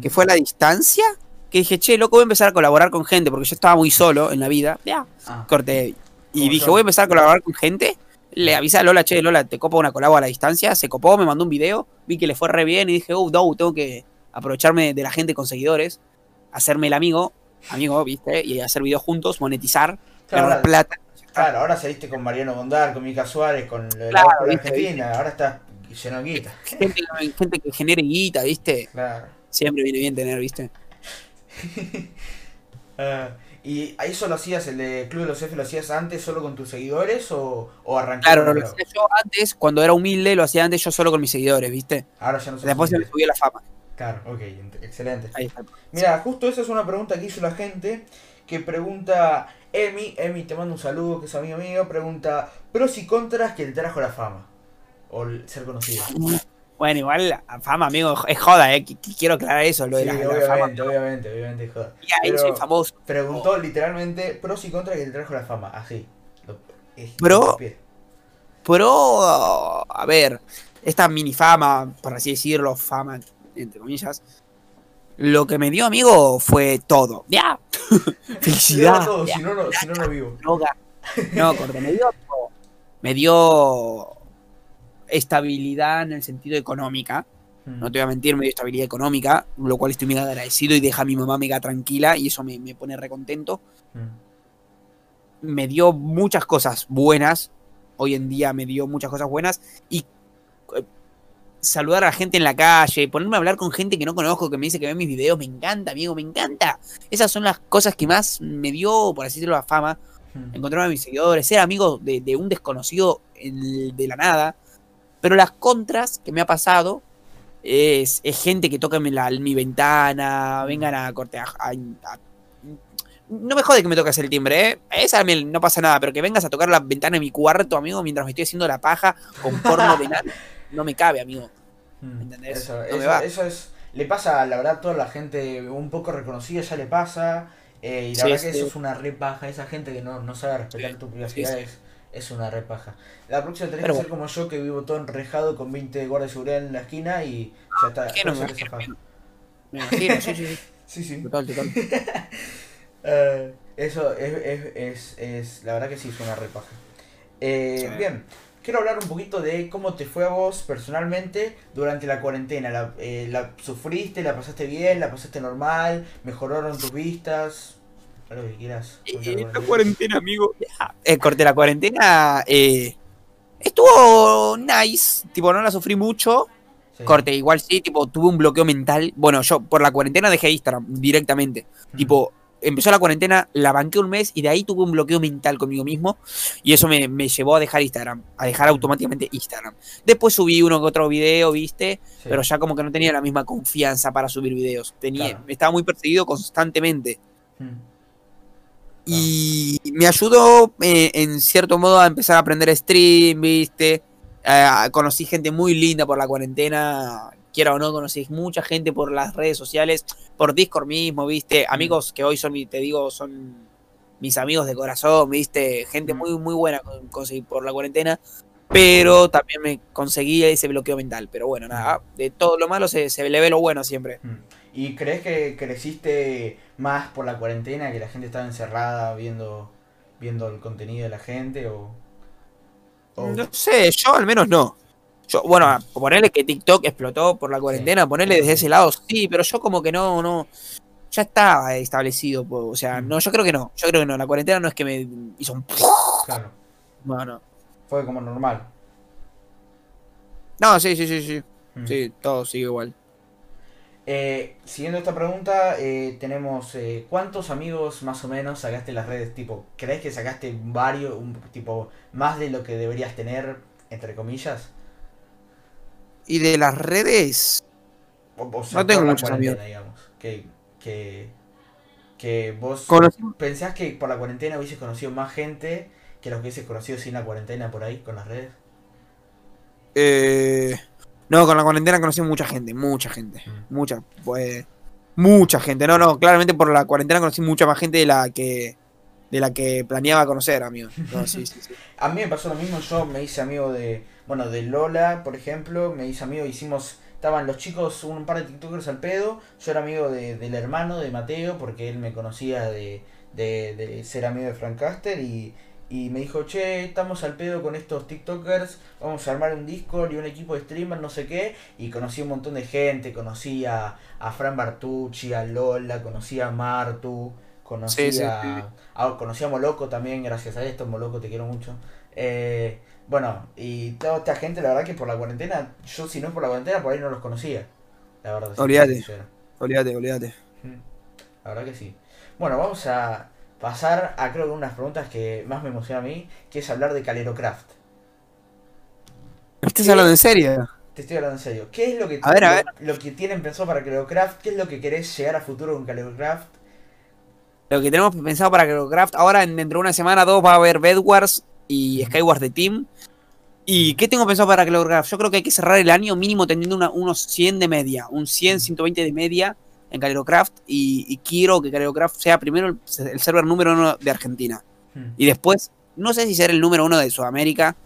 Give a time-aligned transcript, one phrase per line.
[0.00, 1.04] que fue a la distancia,
[1.50, 3.90] que dije, che, loco, voy a empezar a colaborar con gente, porque yo estaba muy
[3.90, 4.78] solo en la vida.
[4.86, 5.94] Ya, Ah, corté.
[6.32, 6.72] Y dije, yo.
[6.72, 7.98] voy a empezar a colaborar con gente.
[8.32, 10.74] Le avisé a Lola, che, Lola, te copo una colabo a la distancia.
[10.74, 13.28] Se copó, me mandó un video, vi que le fue re bien y dije, oh,
[13.30, 16.00] no, tengo que aprovecharme de la gente con seguidores,
[16.52, 17.32] hacerme el amigo,
[17.70, 20.96] amigo, viste, y hacer videos juntos, monetizar, Claro, ganar ahora- plata.
[21.32, 25.28] Claro, ahora saliste con Mariano Bondar, con Mica Suárez, con la Claro, la Argentina, ahora
[25.28, 25.60] estás
[26.02, 26.52] lleno de guita.
[26.64, 27.02] Gente,
[27.38, 28.88] gente que genere guita, viste.
[28.90, 29.26] Claro.
[29.48, 30.70] Siempre viene bien tener, viste.
[32.98, 33.30] Ah,
[33.64, 36.54] ¿Y eso lo hacías, el de Club de los F, lo hacías antes solo con
[36.54, 38.34] tus seguidores o, o arrancaste?
[38.42, 41.30] Claro, lo hacía yo antes, cuando era humilde, lo hacía antes yo solo con mis
[41.30, 42.04] seguidores, viste.
[42.18, 43.62] Ahora ya no sos Después se me subió la fama.
[44.00, 45.28] Claro, ok, ent- excelente.
[45.34, 45.62] Ahí está.
[45.92, 48.06] Mira, justo esa es una pregunta que hizo la gente,
[48.46, 53.06] que pregunta Emi, Emi te mando un saludo, que es amigo mío, pregunta pros y
[53.06, 54.46] contras que te trajo la fama,
[55.10, 56.02] o el ser conocido.
[56.78, 58.86] Bueno, igual la fama, amigo, es joda, eh.
[58.86, 60.64] qu- qu- Quiero aclarar eso, lo Sí, la obviamente, fama.
[60.64, 61.92] obviamente, obviamente, joder.
[62.00, 62.94] Y ahí Pero soy famoso.
[63.04, 66.06] Preguntó literalmente pros y contras que te trajo la fama, así.
[66.46, 66.56] Lo-
[66.96, 67.10] es-
[67.58, 67.76] pie.
[68.64, 70.40] Pero, a ver,
[70.82, 73.20] esta mini fama, por así decirlo, fama,
[73.62, 74.22] entre comillas,
[75.16, 77.24] lo que me dio, amigo, fue todo.
[77.28, 77.58] Ya.
[78.40, 78.96] Felicidad.
[78.96, 80.36] Era todo, ya, si no, no, si no, no vivo.
[80.40, 80.76] droga.
[81.34, 82.10] No, corte, me dio,
[83.02, 84.08] me dio
[85.08, 87.26] estabilidad en el sentido económica.
[87.66, 90.80] No te voy a mentir, me dio estabilidad económica, lo cual estoy mega agradecido y
[90.80, 93.60] deja a mi mamá mega tranquila y eso me, me pone recontento.
[93.94, 95.52] Mm.
[95.52, 97.52] Me dio muchas cosas buenas,
[97.96, 100.04] hoy en día me dio muchas cosas buenas y
[100.74, 100.84] eh,
[101.60, 104.48] saludar a la gente en la calle, ponerme a hablar con gente que no conozco,
[104.50, 106.78] que me dice que ve mis videos, me encanta, amigo, me encanta.
[107.10, 109.98] Esas son las cosas que más me dio, por así decirlo, la fama.
[110.32, 110.54] Mm.
[110.54, 114.54] encontrarme a mis seguidores, ser amigo de, de un desconocido en- de la nada.
[115.20, 117.02] Pero las contras que me ha pasado
[117.64, 121.48] es, es gente que toca en, la- en mi ventana, vengan a cortear.
[121.58, 122.18] a- a-
[123.28, 124.78] no me jode que me toques el timbre, ¿eh?
[124.90, 127.76] Esa también no pasa nada, pero que vengas a tocar la ventana de mi cuarto,
[127.76, 130.22] amigo, mientras me estoy haciendo la paja con porno de nada,
[130.70, 131.50] no me cabe, amigo.
[132.00, 132.58] Mm, ¿Entendés?
[132.62, 133.20] Eso, No me eso, va.
[133.20, 133.72] eso es.
[133.92, 137.50] Le pasa, la verdad, a toda la gente un poco reconocida ya le pasa.
[137.82, 138.58] eh, y la Sí, verdad que sí.
[138.58, 139.48] eso es una repaja.
[139.48, 141.64] Esa gente que no, no sabe respetar tu privacidad sí.
[141.64, 141.78] es,
[142.12, 142.94] es una repaja.
[143.28, 146.30] La próxima tenés Pero que ser como yo, que vivo todo enrejado con 20 guardias
[146.30, 148.06] de seguridad en la esquina y ya está.
[148.06, 148.96] Es que no me imagino.
[149.72, 150.58] Me imagino, sí, sí, sí.
[150.86, 151.22] Sí, sí.
[151.22, 151.72] Total, total.
[153.02, 156.66] Eh, eso es, es, es, es- La verdad que sí es una repaja.
[157.40, 157.94] Eh, Sí.
[157.96, 158.24] Bien,
[158.70, 162.70] quiero hablar un poquito de cómo te fue a vos personalmente durante la cuarentena.
[162.70, 164.22] ¿La, eh, la sufriste?
[164.22, 165.00] ¿La pasaste bien?
[165.00, 166.06] ¿La pasaste normal?
[166.22, 167.74] ¿Mejoraron tus vistas?
[168.30, 169.00] Algo que quieras.
[169.06, 170.54] Eh, la cuarentena, amigo.
[171.02, 172.44] Eh, corté la cuarentena.
[172.46, 172.94] eh,
[173.58, 175.26] estuvo nice.
[175.32, 176.46] Tipo, no la sufrí mucho.
[176.96, 177.02] Sí.
[177.02, 179.12] Corte, igual sí, tipo, tuve un bloqueo mental.
[179.16, 181.66] Bueno, yo por la cuarentena dejé Instagram directamente.
[181.92, 181.96] Mm.
[181.96, 185.58] Tipo, empezó la cuarentena, la banqué un mes y de ahí tuve un bloqueo mental
[185.58, 186.18] conmigo mismo.
[186.62, 189.74] Y eso me, me llevó a dejar Instagram, a dejar automáticamente Instagram.
[190.04, 192.28] Después subí uno que otro video, viste, Sí.
[192.28, 194.94] pero ya como que no tenía la misma confianza para subir videos.
[195.00, 195.44] Tenía, Claro.
[195.48, 197.18] estaba muy perseguido constantemente.
[197.58, 197.90] Mm.
[199.06, 204.02] Y me ayudó eh, en cierto modo a empezar a aprender stream, ¿viste?
[204.44, 207.30] Eh, conocí gente muy linda por la cuarentena.
[207.52, 210.04] Quiera o no, conocí mucha gente por las redes sociales,
[210.36, 211.66] por Discord mismo, ¿viste?
[211.68, 213.68] Amigos que hoy son, mi- te digo, son
[214.20, 215.86] mis amigos de corazón, ¿viste?
[215.86, 216.18] Gente Mm.
[216.18, 218.20] muy, muy buena con- conseguí por la cuarentena.
[218.72, 221.28] Pero también me conseguí ese bloqueo mental.
[221.32, 224.20] Pero bueno, nada, de todo lo malo se, se le ve lo bueno siempre.
[224.22, 224.34] Mm.
[224.74, 229.72] ¿Y crees que creciste más por la cuarentena, que la gente estaba encerrada viendo,
[230.20, 231.66] viendo el contenido de la gente?
[231.66, 231.90] O,
[233.16, 234.76] o- No sé, yo al menos no.
[235.30, 239.44] Yo, bueno, ponerle que TikTok explotó por la cuarentena, ponerle desde ese lado, sí, pero
[239.44, 240.48] yo como que no, no.
[241.12, 244.26] Ya estaba establecido, o sea, no, yo creo que no, yo creo que no, la
[244.26, 245.06] cuarentena no es que me
[245.38, 245.64] hizo un...
[246.26, 246.50] Claro,
[247.04, 247.40] No, no.
[247.88, 248.66] fue como normal.
[250.60, 251.42] No, sí, sí, sí, sí,
[251.74, 251.86] Mm.
[251.86, 252.92] sí, todo sigue igual.
[254.06, 259.06] Eh, siguiendo esta pregunta, eh, tenemos eh, ¿cuántos amigos más o menos sacaste en las
[259.06, 259.32] redes?
[259.34, 263.58] Tipo, ¿crees que sacaste varios, un, tipo, más de lo que deberías tener,
[263.90, 264.70] entre comillas?
[266.30, 267.64] Y de las redes,
[268.72, 270.00] No tengo muchos cuarentena, digamos.
[270.18, 270.44] Que,
[270.78, 271.28] que,
[272.18, 275.90] que vos conocí, pensás que por la cuarentena hubieses conocido más gente
[276.20, 278.50] que los que hubieses conocido sin la cuarentena por ahí, con las redes.
[279.94, 280.76] eh,
[281.28, 283.74] no, con la cuarentena conocí mucha gente, mucha gente, Mm.
[283.74, 284.66] mucha, pues,
[285.16, 285.86] mucha gente.
[285.86, 288.78] No, no, claramente por la cuarentena conocí mucha más gente de la que,
[289.30, 290.90] de la que planeaba conocer, amigo.
[291.12, 291.74] No, sí, sí, sí.
[291.98, 295.36] A mí me pasó lo mismo, yo me hice amigo de bueno, de Lola, por
[295.36, 299.70] ejemplo, me hice amigo, hicimos, estaban los chicos, un par de TikTokers al pedo, yo
[299.72, 303.02] era amigo de, del hermano de Mateo, porque él me conocía de,
[303.34, 305.54] de, de ser amigo de Frank Caster y,
[305.88, 310.12] y me dijo, che, estamos al pedo con estos TikTokers, vamos a armar un Discord
[310.12, 311.56] y un equipo de streamers, no sé qué.
[311.78, 316.50] Y conocí un montón de gente, conocí a, a Fran Bartucci, a Lola, conocí a
[316.50, 317.32] Martu,
[317.64, 318.64] conocí, Sí, sí, a, sí.
[318.94, 321.74] a- conocí a Moloco también, gracias a esto, Moloco te quiero mucho.
[322.14, 322.78] Eh,
[323.10, 326.34] bueno, y toda esta gente, la verdad que por la cuarentena, yo si no es
[326.34, 327.66] por la cuarentena, por ahí no los conocía.
[328.24, 329.04] La verdad, Olvídate.
[329.58, 330.34] Olvídate, olvídate.
[331.44, 331.94] La verdad que sí.
[332.38, 333.28] Bueno, vamos a
[333.60, 336.94] pasar a creo que unas preguntas que más me emociona a mí, que es hablar
[336.94, 337.70] de Calerocraft.
[339.62, 339.88] ¿Me estás ¿Qué?
[339.88, 340.68] hablando en serio?
[340.94, 341.68] Te estoy hablando en serio.
[341.72, 342.64] ¿Qué es lo que, A ver, a ver.
[342.80, 344.42] lo que tienen pensado para Calerocraft?
[344.42, 346.48] ¿Qué es lo que querés llegar a futuro con Calerocraft?
[347.68, 350.56] Lo que tenemos pensado para Craft ahora en- dentro de una semana dos va a
[350.56, 352.86] haber Bedwars y Skywars de Team.
[353.72, 355.08] ¿Y qué tengo pensado para Craft?
[355.10, 358.08] Yo creo que hay que cerrar el año mínimo teniendo una- unos 100 de media,
[358.10, 359.56] un 100, 120 de media
[359.92, 362.78] en Craft y, y quiero que Craft sea primero el,
[363.12, 364.64] el server número uno de Argentina.
[364.92, 365.12] Hmm.
[365.16, 367.76] Y después, no sé si ser el número uno de Sudamérica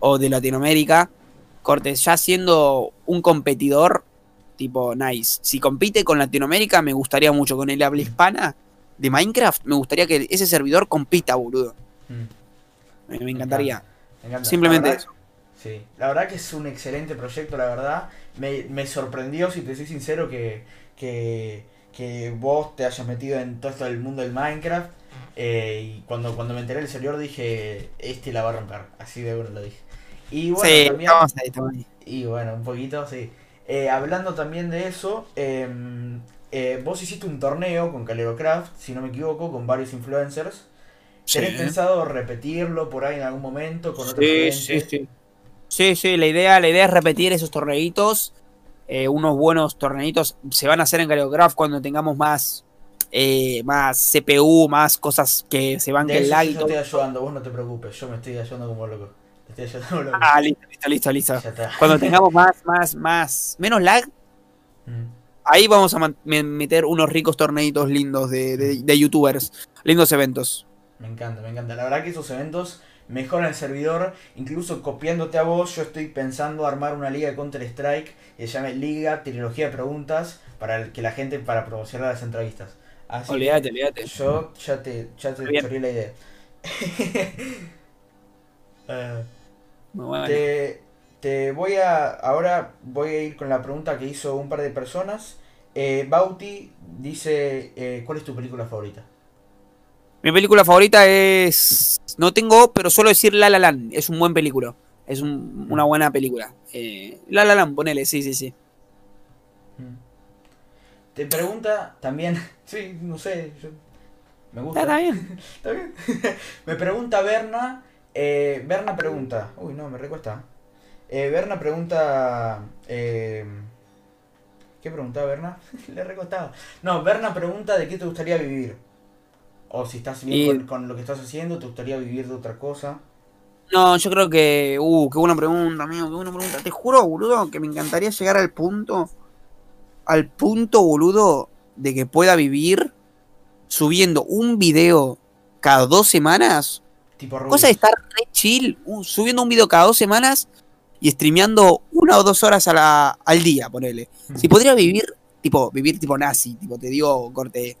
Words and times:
o 0.00 0.18
de 0.18 0.28
Latinoamérica. 0.28 1.08
Cortes, 1.62 2.04
ya 2.04 2.18
siendo 2.18 2.92
un 3.06 3.22
competidor 3.22 4.04
tipo 4.56 4.94
nice. 4.94 5.38
Si 5.40 5.60
compite 5.60 6.04
con 6.04 6.18
Latinoamérica, 6.18 6.82
me 6.82 6.92
gustaría 6.92 7.32
mucho. 7.32 7.56
Con 7.56 7.70
el 7.70 7.82
habla 7.82 8.02
hispana 8.02 8.54
de 8.98 9.08
Minecraft, 9.08 9.64
me 9.64 9.76
gustaría 9.76 10.06
que 10.06 10.26
ese 10.28 10.46
servidor 10.46 10.88
compita, 10.88 11.36
boludo. 11.36 11.74
Hmm. 12.10 12.24
Me, 13.08 13.18
me 13.18 13.30
encantaría. 13.30 13.82
Me 14.22 14.28
encanta. 14.28 14.48
Simplemente 14.50 14.90
eso. 14.90 15.08
Sí, 15.62 15.82
la 15.98 16.08
verdad 16.08 16.28
que 16.28 16.36
es 16.36 16.52
un 16.54 16.66
excelente 16.66 17.14
proyecto, 17.14 17.56
la 17.56 17.66
verdad. 17.66 18.08
Me, 18.36 18.64
me 18.64 18.86
sorprendió, 18.86 19.50
si 19.50 19.60
te 19.62 19.76
soy 19.76 19.86
sincero, 19.86 20.28
que, 20.28 20.64
que, 20.96 21.64
que 21.92 22.30
vos 22.36 22.74
te 22.76 22.84
hayas 22.84 23.06
metido 23.06 23.38
en 23.38 23.60
todo 23.60 23.70
esto 23.72 23.84
del 23.84 24.00
mundo 24.00 24.22
del 24.22 24.32
Minecraft. 24.32 24.90
Eh, 25.36 25.98
y 25.98 26.02
cuando, 26.02 26.34
cuando 26.36 26.54
me 26.54 26.60
enteré 26.60 26.80
del 26.80 26.88
servidor 26.88 27.18
dije, 27.18 27.90
este 27.98 28.32
la 28.32 28.42
va 28.42 28.50
a 28.50 28.52
romper. 28.54 28.80
Así 28.98 29.22
de 29.22 29.34
bueno 29.36 29.50
lo 29.50 29.62
dije. 29.62 29.78
Y 30.30 30.50
bueno, 30.50 30.80
sí, 30.80 30.82
también... 30.82 31.12
estamos 31.12 31.32
ahí, 31.36 31.46
estamos 31.48 31.70
ahí. 31.74 31.86
Y 32.04 32.24
bueno, 32.26 32.54
un 32.54 32.64
poquito, 32.64 33.06
sí. 33.06 33.32
Eh, 33.68 33.90
hablando 33.90 34.34
también 34.34 34.70
de 34.70 34.88
eso, 34.88 35.32
em, 35.36 36.22
eh, 36.52 36.80
vos 36.84 37.02
hiciste 37.02 37.26
un 37.26 37.40
torneo 37.40 37.92
con 37.92 38.04
Calerocraft, 38.04 38.76
si 38.78 38.92
no 38.94 39.02
me 39.02 39.08
equivoco, 39.08 39.52
con 39.52 39.66
varios 39.66 39.92
influencers. 39.92 40.66
¿Tenés 41.30 41.54
Sí. 41.54 41.56
pensado 41.56 42.04
repetirlo 42.04 42.90
por 42.90 43.04
ahí 43.04 43.16
en 43.16 43.22
algún 43.22 43.42
momento 43.42 43.94
con 43.94 44.08
otra 44.08 44.24
Sí, 44.24 44.26
gente? 44.26 44.52
sí, 44.52 44.80
sí. 44.80 45.08
Sí, 45.72 45.96
sí, 45.96 46.18
la 46.18 46.26
idea, 46.26 46.60
la 46.60 46.68
idea 46.68 46.84
es 46.84 46.90
repetir 46.90 47.32
esos 47.32 47.50
torneitos. 47.50 48.34
eh, 48.88 49.08
unos 49.08 49.34
buenos 49.38 49.78
torneitos 49.78 50.36
se 50.50 50.68
van 50.68 50.80
a 50.80 50.82
hacer 50.82 51.00
en 51.00 51.08
Caleograph 51.08 51.54
cuando 51.54 51.80
tengamos 51.80 52.14
más, 52.18 52.62
eh, 53.10 53.62
más 53.64 53.96
CPU, 54.12 54.68
más 54.68 54.98
cosas 54.98 55.46
que 55.48 55.80
se 55.80 55.92
van 55.92 56.08
que 56.08 56.18
el 56.18 56.28
lag 56.28 56.44
yo 56.46 56.66
te 56.66 56.74
estoy 56.74 56.76
ayudando, 56.76 57.22
vos 57.22 57.32
no 57.32 57.40
te 57.40 57.48
preocupes, 57.48 57.98
yo 57.98 58.08
me 58.10 58.16
estoy 58.16 58.36
ayudando 58.36 58.68
como 58.68 58.86
loco. 58.86 59.08
Te 59.46 59.52
estoy 59.52 59.64
ayudando 59.64 59.88
como 59.88 60.02
loco. 60.02 60.18
Ah, 60.20 60.40
listo, 60.42 60.66
listo, 60.68 60.88
listo, 60.90 61.12
listo. 61.12 61.42
Cuando 61.78 61.98
tengamos 62.04 62.30
más, 62.34 62.62
más, 62.66 62.94
más, 62.94 63.56
menos 63.58 63.80
lag, 63.80 64.04
Mm. 64.84 65.04
ahí 65.44 65.68
vamos 65.68 65.94
a 65.94 66.12
meter 66.24 66.84
unos 66.84 67.08
ricos 67.08 67.36
torneitos 67.36 67.88
lindos 67.88 68.28
de, 68.30 68.56
de- 68.58 68.82
de 68.82 68.98
youtubers, 68.98 69.52
lindos 69.84 70.12
eventos. 70.12 70.66
Me 70.98 71.06
encanta, 71.08 71.40
me 71.40 71.48
encanta. 71.48 71.76
La 71.76 71.84
verdad 71.84 72.02
que 72.04 72.10
esos 72.10 72.28
eventos 72.30 72.82
mejoran 73.08 73.48
el 73.48 73.54
servidor. 73.54 74.14
Incluso 74.36 74.82
copiándote 74.82 75.38
a 75.38 75.42
vos, 75.42 75.74
yo 75.76 75.82
estoy 75.82 76.06
pensando 76.08 76.66
armar 76.66 76.94
una 76.96 77.10
liga 77.10 77.30
de 77.30 77.36
Counter 77.36 77.62
Strike 77.62 78.14
que 78.36 78.46
se 78.46 78.52
llame 78.54 78.74
Liga 78.74 79.22
Trilogía 79.22 79.66
de 79.66 79.72
Preguntas 79.72 80.40
para 80.58 80.92
que 80.92 81.02
la 81.02 81.12
gente 81.12 81.38
para 81.38 81.66
promocionar 81.66 82.12
las 82.12 82.22
entrevistas. 82.22 82.76
Así 83.08 83.40
que 83.42 83.44
Olvídate, 83.44 83.68
olvídate. 83.70 84.12
yo 84.16 84.52
ya 84.54 84.82
te, 84.82 85.10
ya 85.18 85.34
te 85.34 85.52
choré 85.52 85.80
la 85.80 85.90
idea. 85.90 86.12
Eh, 88.88 89.24
Muy 89.92 90.06
bueno. 90.06 90.24
te, 90.24 90.82
te 91.20 91.52
voy 91.52 91.76
a. 91.76 92.10
Ahora 92.10 92.74
voy 92.82 93.10
a 93.10 93.22
ir 93.24 93.36
con 93.36 93.48
la 93.48 93.62
pregunta 93.62 93.98
que 93.98 94.06
hizo 94.06 94.36
un 94.36 94.48
par 94.48 94.60
de 94.62 94.70
personas. 94.70 95.38
Eh, 95.74 96.06
Bauti 96.08 96.72
dice: 96.80 97.72
eh, 97.76 98.04
¿Cuál 98.06 98.18
es 98.18 98.24
tu 98.24 98.34
película 98.36 98.66
favorita? 98.66 99.04
Mi 100.22 100.30
película 100.32 100.64
favorita 100.64 101.06
es. 101.06 102.00
No 102.18 102.32
tengo, 102.32 102.72
pero 102.72 102.90
suelo 102.90 103.10
decir 103.10 103.34
La 103.34 103.50
La 103.50 103.58
Land. 103.58 103.92
Es 103.94 104.08
un 104.08 104.18
buen 104.18 104.34
película. 104.34 104.74
Es 105.06 105.20
un- 105.20 105.66
una 105.70 105.84
buena 105.84 106.10
película. 106.10 106.54
Eh, 106.72 107.18
La 107.28 107.44
La 107.44 107.54
Land, 107.54 107.74
ponele, 107.74 108.04
sí, 108.06 108.22
sí, 108.22 108.34
sí. 108.34 108.54
Mm. 109.78 109.96
Te 111.14 111.26
pregunta 111.26 111.96
también, 112.00 112.36
sí, 112.64 112.96
no 113.02 113.18
sé, 113.18 113.52
yo- 113.62 113.70
me 114.52 114.62
gusta. 114.62 114.80
Está 114.82 114.98
bien. 114.98 115.38
Está 115.56 115.72
bien. 115.72 115.94
me 116.66 116.74
pregunta 116.76 117.20
Berna, 117.22 117.82
eh, 118.14 118.62
Berna 118.66 118.96
pregunta, 118.96 119.50
uy 119.56 119.74
no, 119.74 119.88
me 119.90 119.98
recuesta. 119.98 120.44
Eh, 121.08 121.28
Berna 121.30 121.58
pregunta, 121.58 122.60
eh, 122.88 123.44
¿qué 124.82 124.90
preguntaba 124.90 125.26
Berna? 125.26 125.58
Le 125.94 126.04
recostaba. 126.04 126.52
No, 126.82 127.02
Berna 127.02 127.34
pregunta 127.34 127.76
de 127.76 127.88
qué 127.88 127.98
te 127.98 128.04
gustaría 128.06 128.36
vivir. 128.38 128.76
O 129.74 129.86
si 129.86 129.98
estás 129.98 130.22
bien 130.24 130.38
Y- 130.38 130.46
con, 130.46 130.66
con 130.66 130.88
lo 130.88 130.94
que 130.94 131.00
estás 131.00 131.18
haciendo, 131.18 131.58
te 131.58 131.66
gustaría 131.66 131.96
vivir 131.96 132.28
de 132.28 132.34
otra 132.34 132.58
cosa. 132.58 133.00
No, 133.72 133.96
yo 133.96 134.10
creo 134.10 134.28
que. 134.28 134.76
Uh, 134.78 135.08
qué 135.08 135.18
buena 135.18 135.34
pregunta, 135.34 135.84
amigo, 135.84 136.08
qué 136.08 136.14
buena 136.14 136.30
pregunta. 136.30 136.58
Te 136.62 136.70
juro, 136.70 137.06
boludo, 137.08 137.50
que 137.50 137.58
me 137.58 137.66
encantaría 137.66 138.10
llegar 138.10 138.36
al 138.36 138.50
punto. 138.52 139.08
Al 140.04 140.28
punto, 140.28 140.82
boludo, 140.82 141.48
de 141.76 141.94
que 141.94 142.04
pueda 142.04 142.36
vivir 142.36 142.92
subiendo 143.68 144.24
un 144.24 144.58
video 144.58 145.16
cada 145.60 145.86
dos 145.86 146.06
semanas. 146.08 146.82
Tipo 147.16 147.38
Cosa 147.48 147.68
de 147.68 147.72
estar 147.72 147.92
re 147.94 148.28
chill, 148.30 148.78
uh, 148.84 149.02
subiendo 149.02 149.42
un 149.42 149.48
video 149.48 149.68
cada 149.68 149.84
dos 149.84 149.96
semanas 149.96 150.48
y 151.00 151.10
streameando 151.10 151.80
una 151.92 152.18
o 152.18 152.22
dos 152.24 152.42
horas 152.42 152.68
a 152.68 152.74
la, 152.74 153.18
al 153.24 153.42
día, 153.42 153.70
ponele. 153.70 154.10
Mm. 154.28 154.36
Si 154.36 154.48
podría 154.48 154.74
vivir, 154.74 155.04
tipo, 155.40 155.70
vivir 155.70 155.98
tipo 155.98 156.18
nazi, 156.18 156.54
tipo, 156.56 156.78
te 156.78 156.88
digo, 156.88 157.32
corte, 157.32 157.78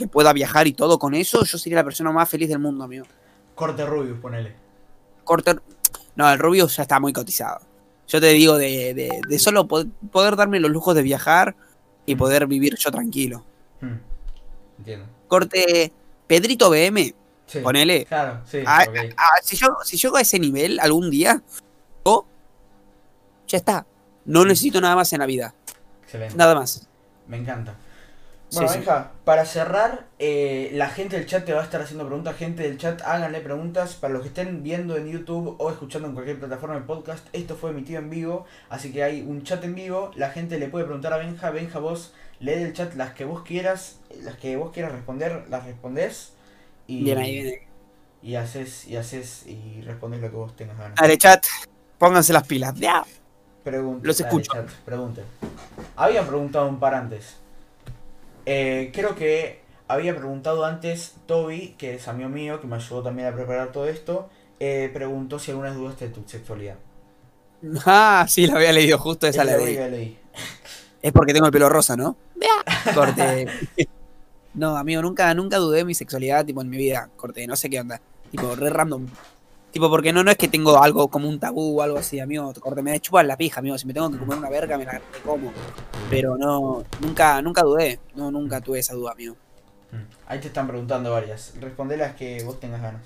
que 0.00 0.08
pueda 0.08 0.32
viajar 0.32 0.66
y 0.66 0.72
todo 0.72 0.98
con 0.98 1.14
eso, 1.14 1.44
yo 1.44 1.58
sería 1.58 1.76
la 1.76 1.84
persona 1.84 2.10
más 2.10 2.28
feliz 2.28 2.48
del 2.48 2.58
mundo, 2.58 2.84
amigo. 2.84 3.06
Corte 3.54 3.84
Rubius, 3.86 4.18
ponele. 4.18 4.54
Corte. 5.24 5.56
No, 6.16 6.30
el 6.32 6.38
Rubio 6.38 6.66
ya 6.66 6.82
está 6.82 6.98
muy 6.98 7.12
cotizado. 7.12 7.60
Yo 8.08 8.20
te 8.20 8.28
digo 8.28 8.56
de, 8.58 8.94
de, 8.94 9.20
de 9.28 9.38
solo 9.38 9.68
po- 9.68 9.84
poder 10.10 10.34
darme 10.36 10.58
los 10.58 10.70
lujos 10.70 10.94
de 10.96 11.02
viajar 11.02 11.54
y 12.06 12.16
poder 12.16 12.46
vivir 12.46 12.74
yo 12.76 12.90
tranquilo. 12.90 13.44
Mm. 13.80 13.94
Entiendo. 14.78 15.06
Corte 15.28 15.92
Pedrito 16.26 16.70
BM, 16.70 17.14
Sí. 17.46 17.58
ponele. 17.60 18.04
Claro, 18.06 18.40
sí, 18.46 18.62
Ah, 18.66 18.84
ok. 18.88 18.96
ah, 19.16 19.24
si, 19.42 19.56
yo, 19.56 19.76
si 19.84 19.96
llego 19.96 20.16
a 20.16 20.20
ese 20.22 20.38
nivel 20.38 20.80
algún 20.80 21.10
día, 21.10 21.42
yo 22.04 22.24
ya 23.46 23.58
está. 23.58 23.86
No 24.24 24.44
necesito 24.44 24.80
nada 24.80 24.96
más 24.96 25.12
en 25.12 25.18
la 25.20 25.26
vida. 25.26 25.54
Excelente. 26.04 26.36
Nada 26.36 26.54
más. 26.54 26.88
Me 27.28 27.36
encanta. 27.36 27.76
Bueno, 28.52 28.68
sí. 28.68 28.78
Benja, 28.78 29.12
para 29.24 29.44
cerrar, 29.44 30.06
eh, 30.18 30.70
la 30.74 30.88
gente 30.88 31.16
del 31.16 31.26
chat 31.26 31.44
te 31.44 31.52
va 31.52 31.60
a 31.60 31.64
estar 31.64 31.80
haciendo 31.80 32.04
preguntas. 32.06 32.36
Gente 32.36 32.64
del 32.64 32.78
chat, 32.78 33.00
háganle 33.02 33.40
preguntas. 33.40 33.94
Para 33.94 34.12
los 34.12 34.22
que 34.22 34.28
estén 34.28 34.62
viendo 34.62 34.96
en 34.96 35.08
YouTube 35.08 35.54
o 35.58 35.70
escuchando 35.70 36.08
en 36.08 36.14
cualquier 36.14 36.38
plataforma 36.38 36.74
de 36.74 36.82
podcast, 36.82 37.26
esto 37.32 37.56
fue 37.56 37.70
emitido 37.70 38.00
en 38.00 38.10
vivo. 38.10 38.46
Así 38.68 38.92
que 38.92 39.04
hay 39.04 39.22
un 39.22 39.44
chat 39.44 39.62
en 39.64 39.74
vivo. 39.74 40.10
La 40.16 40.30
gente 40.30 40.58
le 40.58 40.68
puede 40.68 40.84
preguntar 40.84 41.12
a 41.12 41.18
Benja. 41.18 41.50
Benja, 41.50 41.78
vos 41.78 42.12
lee 42.40 42.52
del 42.56 42.72
chat 42.72 42.94
las 42.94 43.12
que 43.14 43.24
vos 43.24 43.42
quieras. 43.42 44.00
Las 44.22 44.36
que 44.36 44.56
vos 44.56 44.72
quieras 44.72 44.92
responder, 44.92 45.44
las 45.48 45.64
respondés. 45.64 46.32
Y, 46.88 47.04
Bien 47.04 47.18
ahí, 47.18 47.34
bien 47.42 47.46
ahí. 47.46 47.58
y 48.22 48.34
haces, 48.34 48.86
y 48.88 48.96
haces, 48.96 49.46
y 49.46 49.80
respondés 49.82 50.20
lo 50.20 50.30
que 50.30 50.36
vos 50.36 50.56
tengas 50.56 50.76
ganas. 50.76 50.96
Dale, 51.00 51.16
chat. 51.18 51.44
Pónganse 51.98 52.32
las 52.32 52.46
pilas. 52.46 52.74
Ya. 52.74 53.04
Los 53.64 54.18
dale, 54.18 54.28
escucho. 54.28 54.52
chat, 54.52 54.68
pregunte. 54.84 55.22
Había 55.94 56.26
preguntado 56.26 56.66
un 56.68 56.80
par 56.80 56.94
antes. 56.94 57.36
Eh, 58.46 58.90
creo 58.94 59.14
que 59.14 59.60
había 59.88 60.16
preguntado 60.16 60.64
antes 60.64 61.14
Toby, 61.26 61.74
que 61.78 61.94
es 61.94 62.08
amigo 62.08 62.28
mío, 62.28 62.60
que 62.60 62.66
me 62.66 62.76
ayudó 62.76 63.02
también 63.02 63.28
a 63.28 63.34
preparar 63.34 63.72
todo 63.72 63.86
esto. 63.86 64.28
eh, 64.58 64.90
preguntó 64.92 65.38
si 65.38 65.50
algunas 65.52 65.74
dudas 65.74 65.98
de 65.98 66.08
tu 66.08 66.22
sexualidad. 66.28 66.76
Ah, 67.86 68.24
sí, 68.28 68.46
la 68.46 68.56
había 68.56 68.72
leído, 68.72 68.98
justo 68.98 69.26
esa 69.26 69.42
Es 69.42 69.46
la 69.46 69.56
leí. 69.56 70.18
Es 71.02 71.12
porque 71.12 71.32
tengo 71.32 71.46
el 71.46 71.52
pelo 71.52 71.68
rosa, 71.68 71.96
¿no? 71.96 72.16
Corte. 72.94 73.46
No, 74.54 74.76
amigo, 74.76 75.02
nunca, 75.02 75.32
nunca 75.34 75.58
dudé 75.58 75.78
de 75.78 75.84
mi 75.84 75.94
sexualidad, 75.94 76.44
tipo, 76.44 76.60
en 76.62 76.70
mi 76.70 76.76
vida. 76.76 77.10
Corte, 77.16 77.46
no 77.46 77.56
sé 77.56 77.70
qué 77.70 77.80
onda. 77.80 78.00
Tipo, 78.30 78.54
re 78.56 78.70
random. 78.70 79.06
Tipo, 79.72 79.88
porque 79.88 80.12
no, 80.12 80.24
no 80.24 80.30
es 80.32 80.36
que 80.36 80.48
tengo 80.48 80.82
algo 80.82 81.08
como 81.08 81.28
un 81.28 81.38
tabú 81.38 81.78
o 81.78 81.82
algo 81.82 81.98
así, 81.98 82.18
amigo. 82.18 82.52
Corte, 82.60 82.82
me 82.82 82.98
chupa 83.00 83.22
la 83.22 83.36
pija, 83.36 83.60
amigo. 83.60 83.78
Si 83.78 83.86
me 83.86 83.94
tengo 83.94 84.10
que 84.10 84.18
comer 84.18 84.38
una 84.38 84.50
verga, 84.50 84.76
me 84.76 84.84
la 84.84 85.00
como. 85.24 85.52
Pero 86.08 86.36
no, 86.36 86.84
nunca, 87.00 87.40
nunca 87.40 87.62
dudé. 87.62 88.00
No, 88.16 88.30
nunca 88.30 88.60
tuve 88.60 88.80
esa 88.80 88.94
duda, 88.94 89.12
amigo. 89.12 89.36
Mm. 89.92 90.02
Ahí 90.26 90.40
te 90.40 90.48
están 90.48 90.66
preguntando 90.66 91.12
varias. 91.12 91.52
Responde 91.60 91.96
las 91.96 92.16
que 92.16 92.42
vos 92.42 92.58
tengas 92.58 92.82
ganas. 92.82 93.02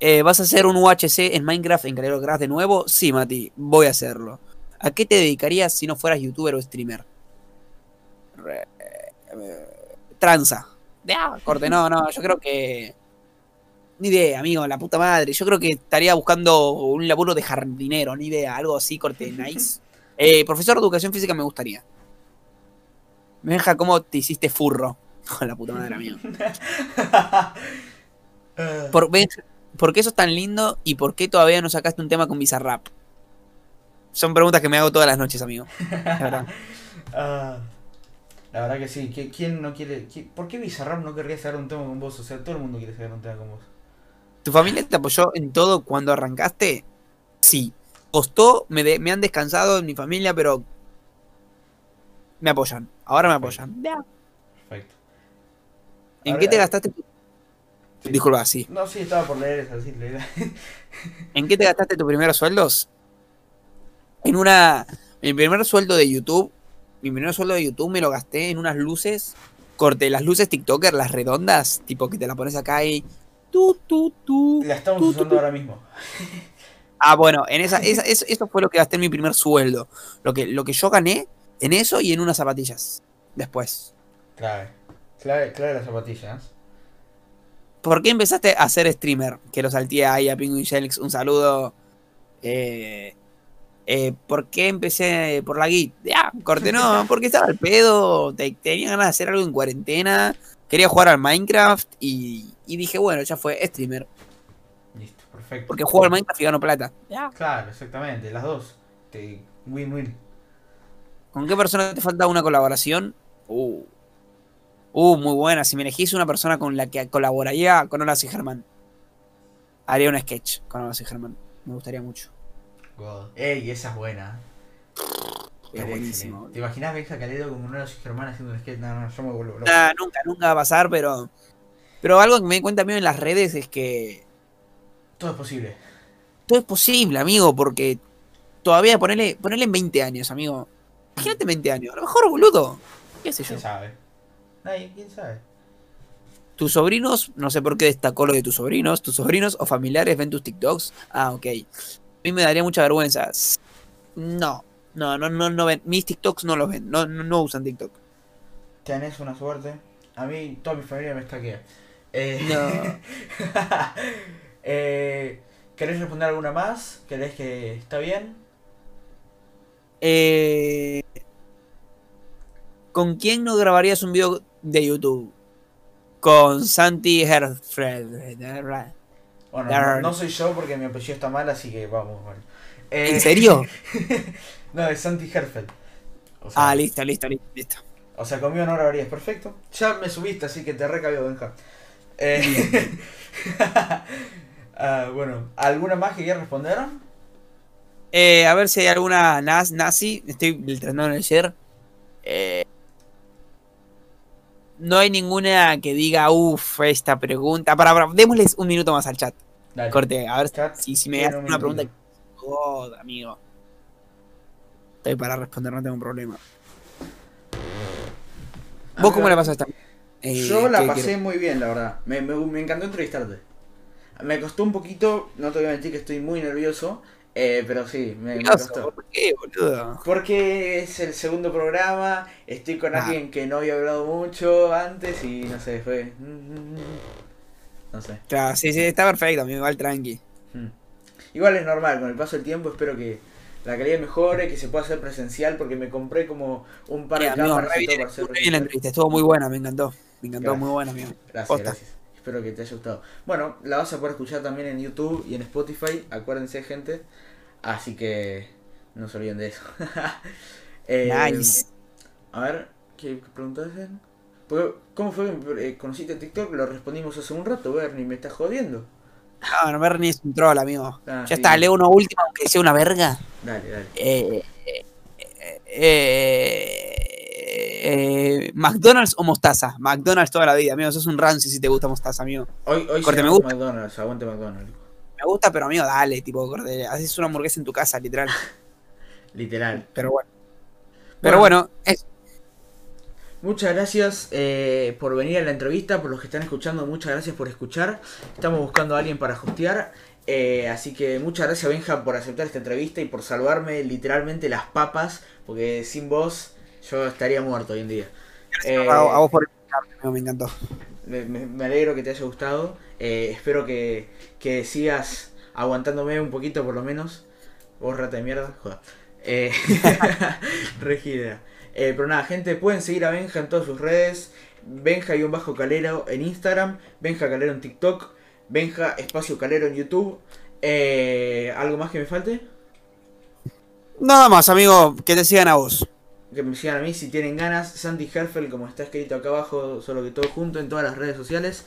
Eh, 0.00 0.22
¿Vas 0.22 0.40
a 0.40 0.44
hacer 0.44 0.64
un 0.64 0.76
UHC 0.76 1.34
en 1.34 1.44
Minecraft, 1.44 1.84
en 1.86 1.96
Calero 1.96 2.20
Craft 2.20 2.40
de 2.40 2.48
nuevo? 2.48 2.84
Sí, 2.86 3.12
Mati, 3.12 3.52
voy 3.56 3.86
a 3.86 3.90
hacerlo. 3.90 4.38
¿A 4.78 4.90
qué 4.92 5.04
te 5.04 5.16
dedicarías 5.16 5.74
si 5.74 5.86
no 5.86 5.96
fueras 5.96 6.20
youtuber 6.20 6.54
o 6.54 6.62
streamer? 6.62 7.04
Re- 8.36 8.68
eh, 8.78 9.88
tranza. 10.18 10.66
Ah, 11.10 11.36
corte, 11.42 11.68
no, 11.68 11.88
no, 11.90 12.10
yo 12.10 12.22
creo 12.22 12.38
que. 12.38 12.94
Ni 14.00 14.08
idea, 14.08 14.38
amigo, 14.40 14.66
la 14.66 14.78
puta 14.78 14.98
madre. 14.98 15.32
Yo 15.32 15.44
creo 15.44 15.58
que 15.58 15.70
estaría 15.70 16.14
buscando 16.14 16.70
un 16.72 17.06
laburo 17.08 17.34
de 17.34 17.42
jardinero, 17.42 18.14
ni 18.16 18.26
idea, 18.28 18.56
algo 18.56 18.76
así, 18.76 18.98
corte, 18.98 19.32
nice. 19.38 19.80
Eh, 20.16 20.44
profesor 20.44 20.76
de 20.76 20.80
educación 20.80 21.12
física 21.12 21.34
me 21.34 21.42
gustaría. 21.42 21.82
Me 23.42 23.54
deja 23.54 23.76
cómo 23.76 24.02
te 24.02 24.18
hiciste 24.18 24.48
furro. 24.48 24.96
Con 25.38 25.46
la 25.48 25.56
puta 25.56 25.72
madre, 25.72 25.94
amigo. 25.94 26.16
Por, 28.90 29.08
¿Por 29.76 29.92
qué 29.92 30.02
sos 30.02 30.14
tan 30.14 30.34
lindo 30.34 30.78
y 30.82 30.96
por 30.96 31.14
qué 31.14 31.28
todavía 31.28 31.62
no 31.62 31.68
sacaste 31.70 32.02
un 32.02 32.08
tema 32.08 32.26
con 32.26 32.38
Bizarrap? 32.40 32.86
Son 34.12 34.34
preguntas 34.34 34.60
que 34.60 34.68
me 34.68 34.78
hago 34.78 34.90
todas 34.90 35.06
las 35.06 35.16
noches, 35.18 35.40
amigo. 35.42 35.66
La 36.04 36.18
verdad. 36.18 36.46
Ah, 37.14 37.58
la 38.52 38.60
verdad 38.62 38.78
que 38.78 38.88
sí. 38.88 39.12
¿Qui- 39.14 39.30
¿Quién 39.30 39.62
no 39.62 39.72
quiere.? 39.74 40.08
qui- 40.08 40.26
¿Por 40.28 40.48
qué 40.48 40.58
Bizarrap 40.58 41.04
no 41.04 41.14
querría 41.14 41.36
sacar 41.36 41.56
un 41.56 41.68
tema 41.68 41.84
con 41.84 42.00
vos? 42.00 42.18
O 42.18 42.24
sea, 42.24 42.38
todo 42.42 42.56
el 42.56 42.62
mundo 42.62 42.78
quiere 42.78 42.94
sacar 42.94 43.12
un 43.12 43.20
tema 43.22 43.36
con 43.36 43.50
vos. 43.50 43.60
¿Tu 44.42 44.52
familia 44.52 44.86
te 44.88 44.96
apoyó 44.96 45.30
en 45.34 45.52
todo 45.52 45.82
cuando 45.84 46.12
arrancaste? 46.12 46.84
Sí. 47.40 47.72
Costó, 48.10 48.64
me, 48.68 48.82
de- 48.84 48.98
me 48.98 49.12
han 49.12 49.20
descansado 49.20 49.78
en 49.78 49.86
mi 49.86 49.94
familia, 49.94 50.32
pero 50.34 50.62
me 52.40 52.50
apoyan. 52.50 52.88
Ahora 53.04 53.28
me 53.28 53.34
apoyan. 53.34 53.74
Perfecto. 53.82 54.94
¿En 56.24 56.32
Ahora- 56.32 56.40
qué 56.40 56.48
te 56.48 56.56
gastaste 56.56 56.88
tu... 56.90 57.02
Sí. 58.02 58.10
Disculpa, 58.12 58.44
sí. 58.44 58.66
No, 58.70 58.86
sí, 58.86 59.00
estaba 59.00 59.26
por 59.26 59.36
leer 59.38 59.60
esa, 59.60 59.80
sí, 59.80 59.92
leer. 59.92 60.20
¿En 61.34 61.48
qué 61.48 61.56
te 61.56 61.64
gastaste 61.64 61.96
tus 61.96 62.06
primeros 62.06 62.36
sueldos? 62.36 62.88
En 64.24 64.36
una. 64.36 64.86
Mi 65.20 65.34
primer 65.34 65.64
sueldo 65.64 65.96
de 65.96 66.08
YouTube. 66.08 66.52
Mi 67.02 67.10
primer 67.10 67.34
sueldo 67.34 67.54
de 67.54 67.64
YouTube 67.64 67.90
me 67.90 68.00
lo 68.00 68.10
gasté 68.10 68.50
en 68.50 68.58
unas 68.58 68.76
luces. 68.76 69.34
Corte, 69.76 70.10
las 70.10 70.22
luces 70.22 70.48
TikToker, 70.48 70.94
las 70.94 71.10
redondas. 71.10 71.82
Tipo 71.86 72.08
que 72.08 72.18
te 72.18 72.26
la 72.28 72.36
pones 72.36 72.54
acá 72.54 72.84
y. 72.84 73.04
La 74.64 74.74
estamos 74.76 75.02
usando 75.02 75.34
ahora 75.36 75.50
mismo. 75.50 75.78
Ah, 77.00 77.14
bueno, 77.14 77.44
en 77.48 77.60
esa, 77.60 77.76
esa- 77.78 78.02
eso, 78.02 78.24
eso 78.26 78.48
fue 78.48 78.60
lo 78.60 78.68
que 78.68 78.78
gasté 78.78 78.96
en 78.96 79.02
mi 79.02 79.08
primer 79.08 79.32
sueldo. 79.32 79.86
Lo 80.24 80.34
que, 80.34 80.46
lo 80.48 80.64
que 80.64 80.72
yo 80.72 80.90
gané 80.90 81.28
en 81.60 81.72
eso 81.72 82.00
y 82.00 82.12
en 82.12 82.18
unas 82.18 82.38
zapatillas. 82.38 83.04
Después. 83.36 83.94
Clave. 84.34 84.70
Clave, 85.22 85.52
clave 85.52 85.74
las 85.74 85.84
zapatillas. 85.84 86.50
¿Por 87.82 88.02
qué 88.02 88.10
empezaste 88.10 88.52
a 88.58 88.68
ser 88.68 88.92
streamer? 88.92 89.38
Que 89.52 89.62
lo 89.62 89.70
salteé 89.70 90.06
ahí 90.06 90.28
a 90.28 90.36
Penguin 90.36 90.64
Shelix. 90.64 90.98
Un 90.98 91.08
saludo. 91.12 91.72
Eh, 92.42 93.14
eh, 93.86 94.12
¿Por 94.26 94.46
qué 94.48 94.66
empecé 94.66 95.40
por 95.46 95.56
la 95.56 95.68
git? 95.68 95.94
Ya, 96.02 96.32
corte, 96.42 96.72
no, 96.72 97.04
porque 97.08 97.26
estaba 97.26 97.46
al 97.46 97.58
pedo. 97.58 98.34
te- 98.34 98.56
tenía 98.60 98.90
ganas 98.90 99.06
de 99.06 99.10
hacer 99.10 99.28
algo 99.28 99.42
en 99.44 99.52
cuarentena. 99.52 100.34
Quería 100.68 100.88
jugar 100.88 101.06
al 101.06 101.18
Minecraft 101.18 101.88
y, 102.00 102.50
y 102.68 102.76
dije, 102.76 102.98
bueno, 102.98 103.22
ya 103.22 103.36
fue 103.36 103.58
streamer. 103.66 104.06
Listo, 104.94 105.24
perfecto. 105.32 105.66
Porque 105.66 105.84
juego 105.84 106.04
al 106.04 106.10
Minecraft 106.10 106.40
y 106.40 106.44
gano 106.44 106.60
plata. 106.60 106.92
Ya. 107.08 107.30
Claro, 107.30 107.70
exactamente, 107.70 108.30
las 108.30 108.42
dos. 108.42 108.76
Te- 109.10 109.42
Win-win. 109.66 110.14
¿Con 111.32 111.46
qué 111.46 111.56
persona 111.56 111.94
te 111.94 112.00
falta 112.00 112.26
una 112.26 112.42
colaboración? 112.42 113.14
Uh. 113.48 113.82
Uh, 114.92 115.16
muy 115.16 115.34
buena. 115.34 115.64
Si 115.64 115.76
me 115.76 115.82
elegís 115.82 116.12
una 116.12 116.26
persona 116.26 116.58
con 116.58 116.76
la 116.76 116.86
que 116.86 117.08
colaboraría, 117.08 117.86
con 117.88 118.02
Hola 118.02 118.16
soy 118.16 118.28
Germán. 118.28 118.64
Haría 119.86 120.10
un 120.10 120.18
sketch 120.18 120.60
con 120.68 120.82
Hola 120.82 120.94
soy 120.94 121.06
Germán. 121.06 121.36
Me 121.64 121.74
gustaría 121.74 122.02
mucho. 122.02 122.30
God. 122.96 123.28
Ey, 123.36 123.70
esa 123.70 123.90
es 123.90 123.96
buena. 123.96 124.40
Es 125.72 125.86
buenísimo. 125.86 126.48
¿Te 126.50 126.58
imaginas 126.58 126.94
Benja 126.94 127.18
Caledo 127.18 127.50
como 127.50 127.66
una 127.66 127.80
de 127.80 127.86
sus 127.86 128.04
hermanas 128.04 128.34
haciendo 128.34 128.54
un 128.54 128.60
sketch? 128.60 128.78
No, 128.78 129.00
no, 129.00 129.08
yo 129.10 129.22
me 129.22 129.32
vuelvo 129.32 129.58
loco. 129.58 129.70
Nah, 129.70 129.92
nunca, 129.98 130.20
nunca 130.24 130.46
va 130.46 130.52
a 130.52 130.56
pasar, 130.56 130.88
pero. 130.88 131.28
Pero 132.00 132.20
algo 132.20 132.36
que 132.38 132.44
me 132.46 132.56
di 132.56 132.60
cuenta 132.60 132.84
mío 132.84 132.96
en 132.96 133.04
las 133.04 133.18
redes 133.18 133.54
es 133.54 133.68
que 133.68 134.24
Todo 135.18 135.30
es 135.32 135.36
posible. 135.36 135.76
todo 136.46 136.58
es 136.60 136.64
posible, 136.64 137.18
amigo, 137.18 137.54
porque 137.54 137.98
todavía 138.62 138.98
ponerle, 138.98 139.36
ponerle 139.40 139.64
en 139.64 139.72
20 139.72 140.02
años, 140.02 140.30
amigo. 140.30 140.68
Imagínate 141.16 141.42
en 141.44 141.48
20 141.48 141.72
años. 141.72 141.92
A 141.92 141.96
lo 141.96 142.02
mejor, 142.02 142.30
boludo. 142.30 142.78
¿Qué 143.24 143.32
sé 143.32 143.42
yo? 143.42 143.48
¿Quién 143.48 143.60
sabe? 143.60 143.92
Nadie, 144.64 144.92
¿quién 144.94 145.10
sabe? 145.10 145.40
Tus 146.54 146.72
sobrinos, 146.72 147.32
no 147.36 147.50
sé 147.50 147.62
por 147.62 147.76
qué 147.76 147.86
destacó 147.86 148.26
lo 148.26 148.32
de 148.32 148.42
tus 148.42 148.56
sobrinos. 148.56 149.02
Tus 149.02 149.16
sobrinos 149.16 149.56
o 149.60 149.66
familiares 149.66 150.16
ven 150.16 150.30
tus 150.30 150.42
TikToks. 150.42 150.92
Ah, 151.10 151.32
ok. 151.32 151.46
A 151.46 152.20
mí 152.24 152.32
me 152.32 152.42
daría 152.42 152.62
mucha 152.62 152.82
vergüenza. 152.82 153.30
No, 154.16 154.64
no, 154.94 155.18
no, 155.18 155.28
no, 155.30 155.50
no 155.50 155.64
ven. 155.66 155.82
Mis 155.84 156.04
TikToks 156.04 156.44
no 156.44 156.56
los 156.56 156.68
ven. 156.68 156.90
No, 156.90 157.06
no, 157.06 157.22
no 157.24 157.42
usan 157.42 157.62
TikTok. 157.64 157.92
Tenés 158.84 159.20
una 159.20 159.36
suerte. 159.36 159.74
A 160.16 160.26
mí, 160.26 160.58
toda 160.62 160.76
mi 160.76 160.82
familia 160.82 161.14
me 161.14 161.20
estaquea. 161.20 161.62
Eh, 162.12 162.40
No. 162.48 162.98
eh, 164.62 165.40
¿Querés 165.76 166.00
responder 166.00 166.28
alguna 166.28 166.52
más? 166.52 167.02
¿Querés 167.08 167.34
que 167.34 167.74
está 167.74 167.98
bien? 167.98 168.36
Eh, 170.00 171.02
¿Con 172.92 173.16
quién 173.16 173.44
no 173.44 173.56
grabarías 173.56 174.02
un 174.02 174.12
video 174.12 174.42
de 174.62 174.86
YouTube? 174.86 175.32
Con 176.20 176.66
Santi 176.66 177.22
Herfred. 177.22 178.06
Bueno, 179.50 179.72
no, 179.72 180.00
no 180.00 180.12
soy 180.12 180.28
yo 180.28 180.52
porque 180.52 180.76
mi 180.76 180.84
apellido 180.86 181.14
está 181.14 181.28
mal, 181.28 181.48
así 181.48 181.70
que 181.70 181.86
vamos. 181.86 182.22
Bueno. 182.24 182.40
Eh, 182.90 183.10
¿En 183.12 183.20
serio? 183.20 183.64
no, 184.72 184.88
es 184.88 185.00
Santi 185.00 185.30
Herfeld. 185.32 185.70
O 186.40 186.50
sea, 186.50 186.70
Ah, 186.70 186.74
listo, 186.74 187.04
listo, 187.04 187.28
listo, 187.28 187.46
listo. 187.54 187.76
O 188.16 188.24
sea, 188.24 188.40
conmigo 188.40 188.66
no 188.66 188.74
grabarías, 188.74 189.08
perfecto. 189.08 189.54
Ya 189.72 189.94
me 189.94 190.08
subiste, 190.08 190.46
así 190.46 190.64
que 190.64 190.74
te 190.74 190.88
recabió, 190.88 191.24
Benja. 191.24 191.54
Eh, 192.18 192.98
ah, 194.76 195.10
bueno, 195.14 195.48
¿alguna 195.56 195.94
más 195.94 196.16
que 196.16 196.24
quieras 196.24 196.40
responder? 196.40 196.78
Eh, 198.10 198.46
a 198.46 198.54
ver 198.54 198.68
si 198.68 198.80
hay 198.80 198.88
alguna 198.88 199.40
nazi. 199.40 200.22
Estoy 200.26 200.54
tratando 200.78 201.08
de 201.08 201.20
leer. 201.20 201.54
Eh, 202.24 202.64
no 204.78 204.98
hay 204.98 205.10
ninguna 205.10 205.80
que 205.80 205.94
diga, 205.94 206.30
uff, 206.30 206.80
esta 206.80 207.18
pregunta. 207.18 207.76
Para, 207.76 207.92
para, 207.92 208.08
démosles 208.12 208.54
un 208.58 208.68
minuto 208.68 208.92
más 208.92 209.06
al 209.06 209.16
chat. 209.16 209.34
Dale. 209.74 209.90
Corte, 209.90 210.26
a 210.26 210.38
ver 210.38 210.50
Chat, 210.50 210.74
si, 210.76 210.96
si 210.96 211.08
me 211.08 211.26
un 211.28 211.46
una 211.46 211.58
pregunta. 211.58 211.84
God, 212.36 212.94
amigo. 212.94 213.38
Estoy 214.96 215.16
para 215.16 215.36
responder, 215.36 215.72
no 215.72 215.82
tengo 215.82 215.94
un 215.94 216.00
problema. 216.00 216.36
¿Vos 219.00 219.12
cómo 219.12 219.28
la 219.28 219.36
pasaste? 219.36 219.64
Eh, 220.22 220.34
Yo 220.34 220.68
la 220.68 220.80
¿qué 220.80 220.86
pasé 220.86 221.16
muy 221.16 221.38
bien, 221.38 221.60
la 221.60 221.68
verdad. 221.68 222.00
Me, 222.06 222.20
me, 222.20 222.34
me 222.34 222.60
encantó 222.60 222.86
entrevistarte. 222.86 223.38
Me 224.22 224.40
costó 224.40 224.64
un 224.64 224.72
poquito, 224.72 225.30
no 225.36 225.52
te 225.52 225.58
voy 225.60 225.68
a 225.68 225.70
mentir 225.72 225.92
que 225.92 225.98
estoy 225.98 226.18
muy 226.18 226.42
nervioso, 226.42 227.02
eh, 227.36 227.62
pero 227.68 227.86
sí, 227.86 228.16
me, 228.20 228.34
me 228.36 228.42
costó. 228.44 228.90
¿Por 228.92 229.04
qué, 229.04 229.32
boludo? 229.38 230.00
Porque 230.04 230.80
es 230.80 230.98
el 230.98 231.14
segundo 231.14 231.52
programa, 231.52 232.26
estoy 232.48 232.78
con 232.78 232.96
Ah. 232.96 233.04
alguien 233.04 233.30
que 233.30 233.46
no 233.46 233.58
había 233.58 233.74
hablado 233.74 234.06
mucho 234.06 234.74
antes 234.74 235.22
y 235.22 235.42
no 235.42 235.60
sé, 235.60 235.80
fue... 235.82 236.12
No 237.92 238.02
sé. 238.02 238.18
Claro, 238.28 238.56
sí, 238.56 238.72
sí, 238.72 238.80
está 238.82 239.06
perfecto, 239.06 239.42
amigo, 239.42 239.58
igual 239.58 239.76
tranqui. 239.76 240.20
Mm. 240.52 240.66
Igual 241.34 241.56
es 241.56 241.64
normal, 241.64 242.00
con 242.00 242.08
el 242.10 242.16
paso 242.16 242.36
del 242.36 242.44
tiempo 242.44 242.70
espero 242.70 242.96
que 242.96 243.18
la 243.68 243.76
calidad 243.78 244.00
mejore, 244.00 244.48
que 244.48 244.56
se 244.56 244.68
pueda 244.68 244.84
hacer 244.84 244.98
presencial, 245.00 245.56
porque 245.58 245.76
me 245.76 245.90
compré 245.90 246.26
como 246.26 246.64
un 246.88 247.06
par 247.06 247.22
de 247.22 247.34
cámaras 247.34 247.76
y 247.76 247.84
todo 247.84 247.98
para 247.98 248.08
hacer 248.08 248.26
re 248.28 248.32
bien 248.40 248.52
la 248.54 248.58
presencial. 248.58 248.60
entrevista, 248.60 248.88
estuvo 248.88 249.10
muy 249.10 249.22
buena, 249.22 249.48
me 249.50 249.58
encantó. 249.58 249.92
Me 250.22 250.28
encantó, 250.28 250.52
Gracias. 250.52 250.58
muy 250.58 250.70
buena, 250.70 250.90
amigo. 250.92 251.10
Gracias, 251.32 251.46
Posta. 251.46 251.70
gracias. 251.70 251.90
Espero 252.16 252.42
que 252.42 252.52
te 252.52 252.62
haya 252.62 252.72
gustado. 252.72 253.02
Bueno, 253.26 253.56
la 253.64 253.76
vas 253.78 253.92
a 253.92 253.98
poder 253.98 254.12
escuchar 254.12 254.42
también 254.42 254.68
en 254.68 254.80
YouTube 254.80 255.24
y 255.28 255.34
en 255.34 255.42
Spotify, 255.42 256.06
acuérdense 256.10 256.62
gente. 256.62 257.02
Así 257.62 257.94
que 257.96 258.48
no 258.94 259.08
se 259.08 259.18
olviden 259.18 259.38
de 259.38 259.48
eso. 259.48 259.62
Eh, 260.90 261.12
Nice. 261.32 261.66
A 262.32 262.40
ver, 262.40 262.68
¿qué 262.96 263.20
preguntas 263.34 263.68
¿Cómo 264.94 265.12
fue 265.12 265.38
que 265.40 265.68
eh, 265.68 265.76
conociste 265.76 266.16
TikTok? 266.16 266.54
Lo 266.54 266.64
respondimos 266.64 267.18
hace 267.18 267.34
un 267.34 267.44
rato, 267.44 267.74
Bernie, 267.74 268.06
me 268.06 268.14
estás 268.14 268.32
jodiendo. 268.32 268.86
No, 269.64 269.72
no, 269.72 269.78
Bernie 269.78 270.10
es 270.10 270.20
un 270.24 270.34
troll, 270.34 270.58
amigo. 270.58 271.00
Ah, 271.06 271.26
ya 271.28 271.34
sí. 271.34 271.34
está, 271.36 271.56
leo 271.56 271.72
una 271.72 271.88
última, 271.88 272.22
aunque 272.24 272.48
sea 272.48 272.60
una 272.60 272.72
verga. 272.72 273.18
Dale, 273.42 273.70
dale. 273.70 273.86
Eh, 273.94 274.42
eh, 274.66 274.84
eh, 275.66 276.88
eh, 277.82 278.50
¿McDonald's 278.54 279.14
o 279.16 279.24
mostaza? 279.24 279.76
McDonald's 279.78 280.30
toda 280.30 280.46
la 280.46 280.54
vida, 280.54 280.72
amigo. 280.72 280.90
Sos 280.92 281.06
un 281.06 281.18
rancio 281.18 281.50
si 281.50 281.60
te 281.60 281.68
gusta 281.68 281.88
mostaza, 281.88 282.22
amigo. 282.22 282.46
Hoy, 282.64 282.86
hoy 282.90 283.02
Corte, 283.02 283.22
me 283.22 283.28
gusta. 283.28 283.48
McDonald's, 283.48 283.98
aguante 283.98 284.26
McDonald's. 284.26 284.70
Me 284.70 285.24
gusta, 285.24 285.50
pero 285.50 285.66
amigo, 285.66 285.84
dale, 285.84 286.22
tipo, 286.22 286.46
corte, 286.48 286.86
haces 286.86 287.16
una 287.18 287.26
hamburguesa 287.26 287.60
en 287.60 287.64
tu 287.64 287.72
casa, 287.72 287.98
literal. 287.98 288.28
Literal. 289.34 289.86
Pero 289.92 290.10
bueno. 290.10 290.28
Pero 291.20 291.38
bueno, 291.38 291.70
es, 291.84 292.06
Muchas 293.40 293.72
gracias 293.72 294.28
eh, 294.32 294.96
por 294.98 295.14
venir 295.14 295.38
a 295.38 295.42
la 295.42 295.52
entrevista, 295.52 296.02
por 296.02 296.10
los 296.10 296.18
que 296.20 296.26
están 296.26 296.42
escuchando, 296.42 296.86
muchas 296.86 297.12
gracias 297.12 297.36
por 297.36 297.46
escuchar. 297.46 298.00
Estamos 298.34 298.58
buscando 298.58 298.96
a 298.96 298.98
alguien 298.98 299.16
para 299.16 299.34
hostear. 299.34 299.92
Eh, 300.30 300.68
así 300.68 300.92
que 300.92 301.18
muchas 301.18 301.46
gracias 301.46 301.72
Benja 301.72 302.04
por 302.04 302.14
aceptar 302.14 302.44
esta 302.44 302.58
entrevista 302.58 303.00
y 303.00 303.06
por 303.06 303.22
salvarme 303.22 303.82
literalmente 303.82 304.50
las 304.50 304.64
papas, 304.66 305.22
porque 305.46 305.84
sin 305.84 306.10
vos 306.10 306.54
yo 306.90 307.06
estaría 307.06 307.40
muerto 307.40 307.72
hoy 307.72 307.80
en 307.80 307.88
día. 307.88 308.08
Eh, 308.66 308.86
a, 308.90 309.00
vos 309.00 309.30
por 309.30 309.48
invitarme, 309.48 310.10
me 310.12 310.18
encantó. 310.18 310.50
me, 311.06 311.64
alegro 311.64 311.94
que 311.94 312.02
te 312.02 312.10
haya 312.10 312.26
gustado. 312.26 312.76
eh, 312.98 313.30
espero 313.32 313.64
que, 313.64 314.10
que 314.38 314.66
sigas 314.66 315.32
aguantándome 315.54 316.20
un 316.20 316.28
poquito 316.28 316.62
por 316.62 316.74
lo 316.74 316.82
menos. 316.82 317.24
Vos 317.80 317.96
rata 317.96 318.18
de 318.18 318.22
mierda, 318.22 318.54
joda. 318.62 318.82
Regida. 320.82 321.40
Pero 321.74 322.06
nada, 322.06 322.24
gente, 322.24 322.54
pueden 322.54 322.82
seguir 322.82 323.06
a 323.06 323.10
Benja 323.10 323.40
en 323.40 323.48
todas 323.48 323.64
sus 323.64 323.80
redes. 323.80 324.34
Benja-calero 324.62 326.04
en 326.06 326.20
Instagram. 326.20 326.80
Benja 327.00 327.30
Calero 327.30 327.52
en 327.52 327.62
TikTok. 327.62 328.17
Benja 328.48 328.92
Espacio 328.92 329.38
Calero 329.38 329.66
en 329.66 329.74
YouTube. 329.74 330.18
Eh, 330.62 331.52
¿Algo 331.56 331.76
más 331.76 331.90
que 331.90 331.98
me 332.00 332.06
falte? 332.06 332.40
Nada 334.00 334.28
más, 334.28 334.48
amigo, 334.48 334.96
que 335.04 335.14
te 335.14 335.24
sigan 335.24 335.48
a 335.48 335.56
vos. 335.56 335.86
Que 336.34 336.42
me 336.42 336.54
sigan 336.54 336.78
a 336.78 336.80
mí 336.80 336.94
si 336.94 337.08
tienen 337.08 337.36
ganas. 337.36 337.72
Sandy 337.72 338.08
Herfel, 338.12 338.48
como 338.48 338.66
está 338.66 338.84
escrito 338.84 339.14
acá 339.14 339.28
abajo, 339.28 339.82
solo 339.82 340.02
que 340.02 340.10
todo 340.10 340.28
junto 340.30 340.60
en 340.60 340.68
todas 340.68 340.84
las 340.84 340.96
redes 340.96 341.16
sociales. 341.16 341.64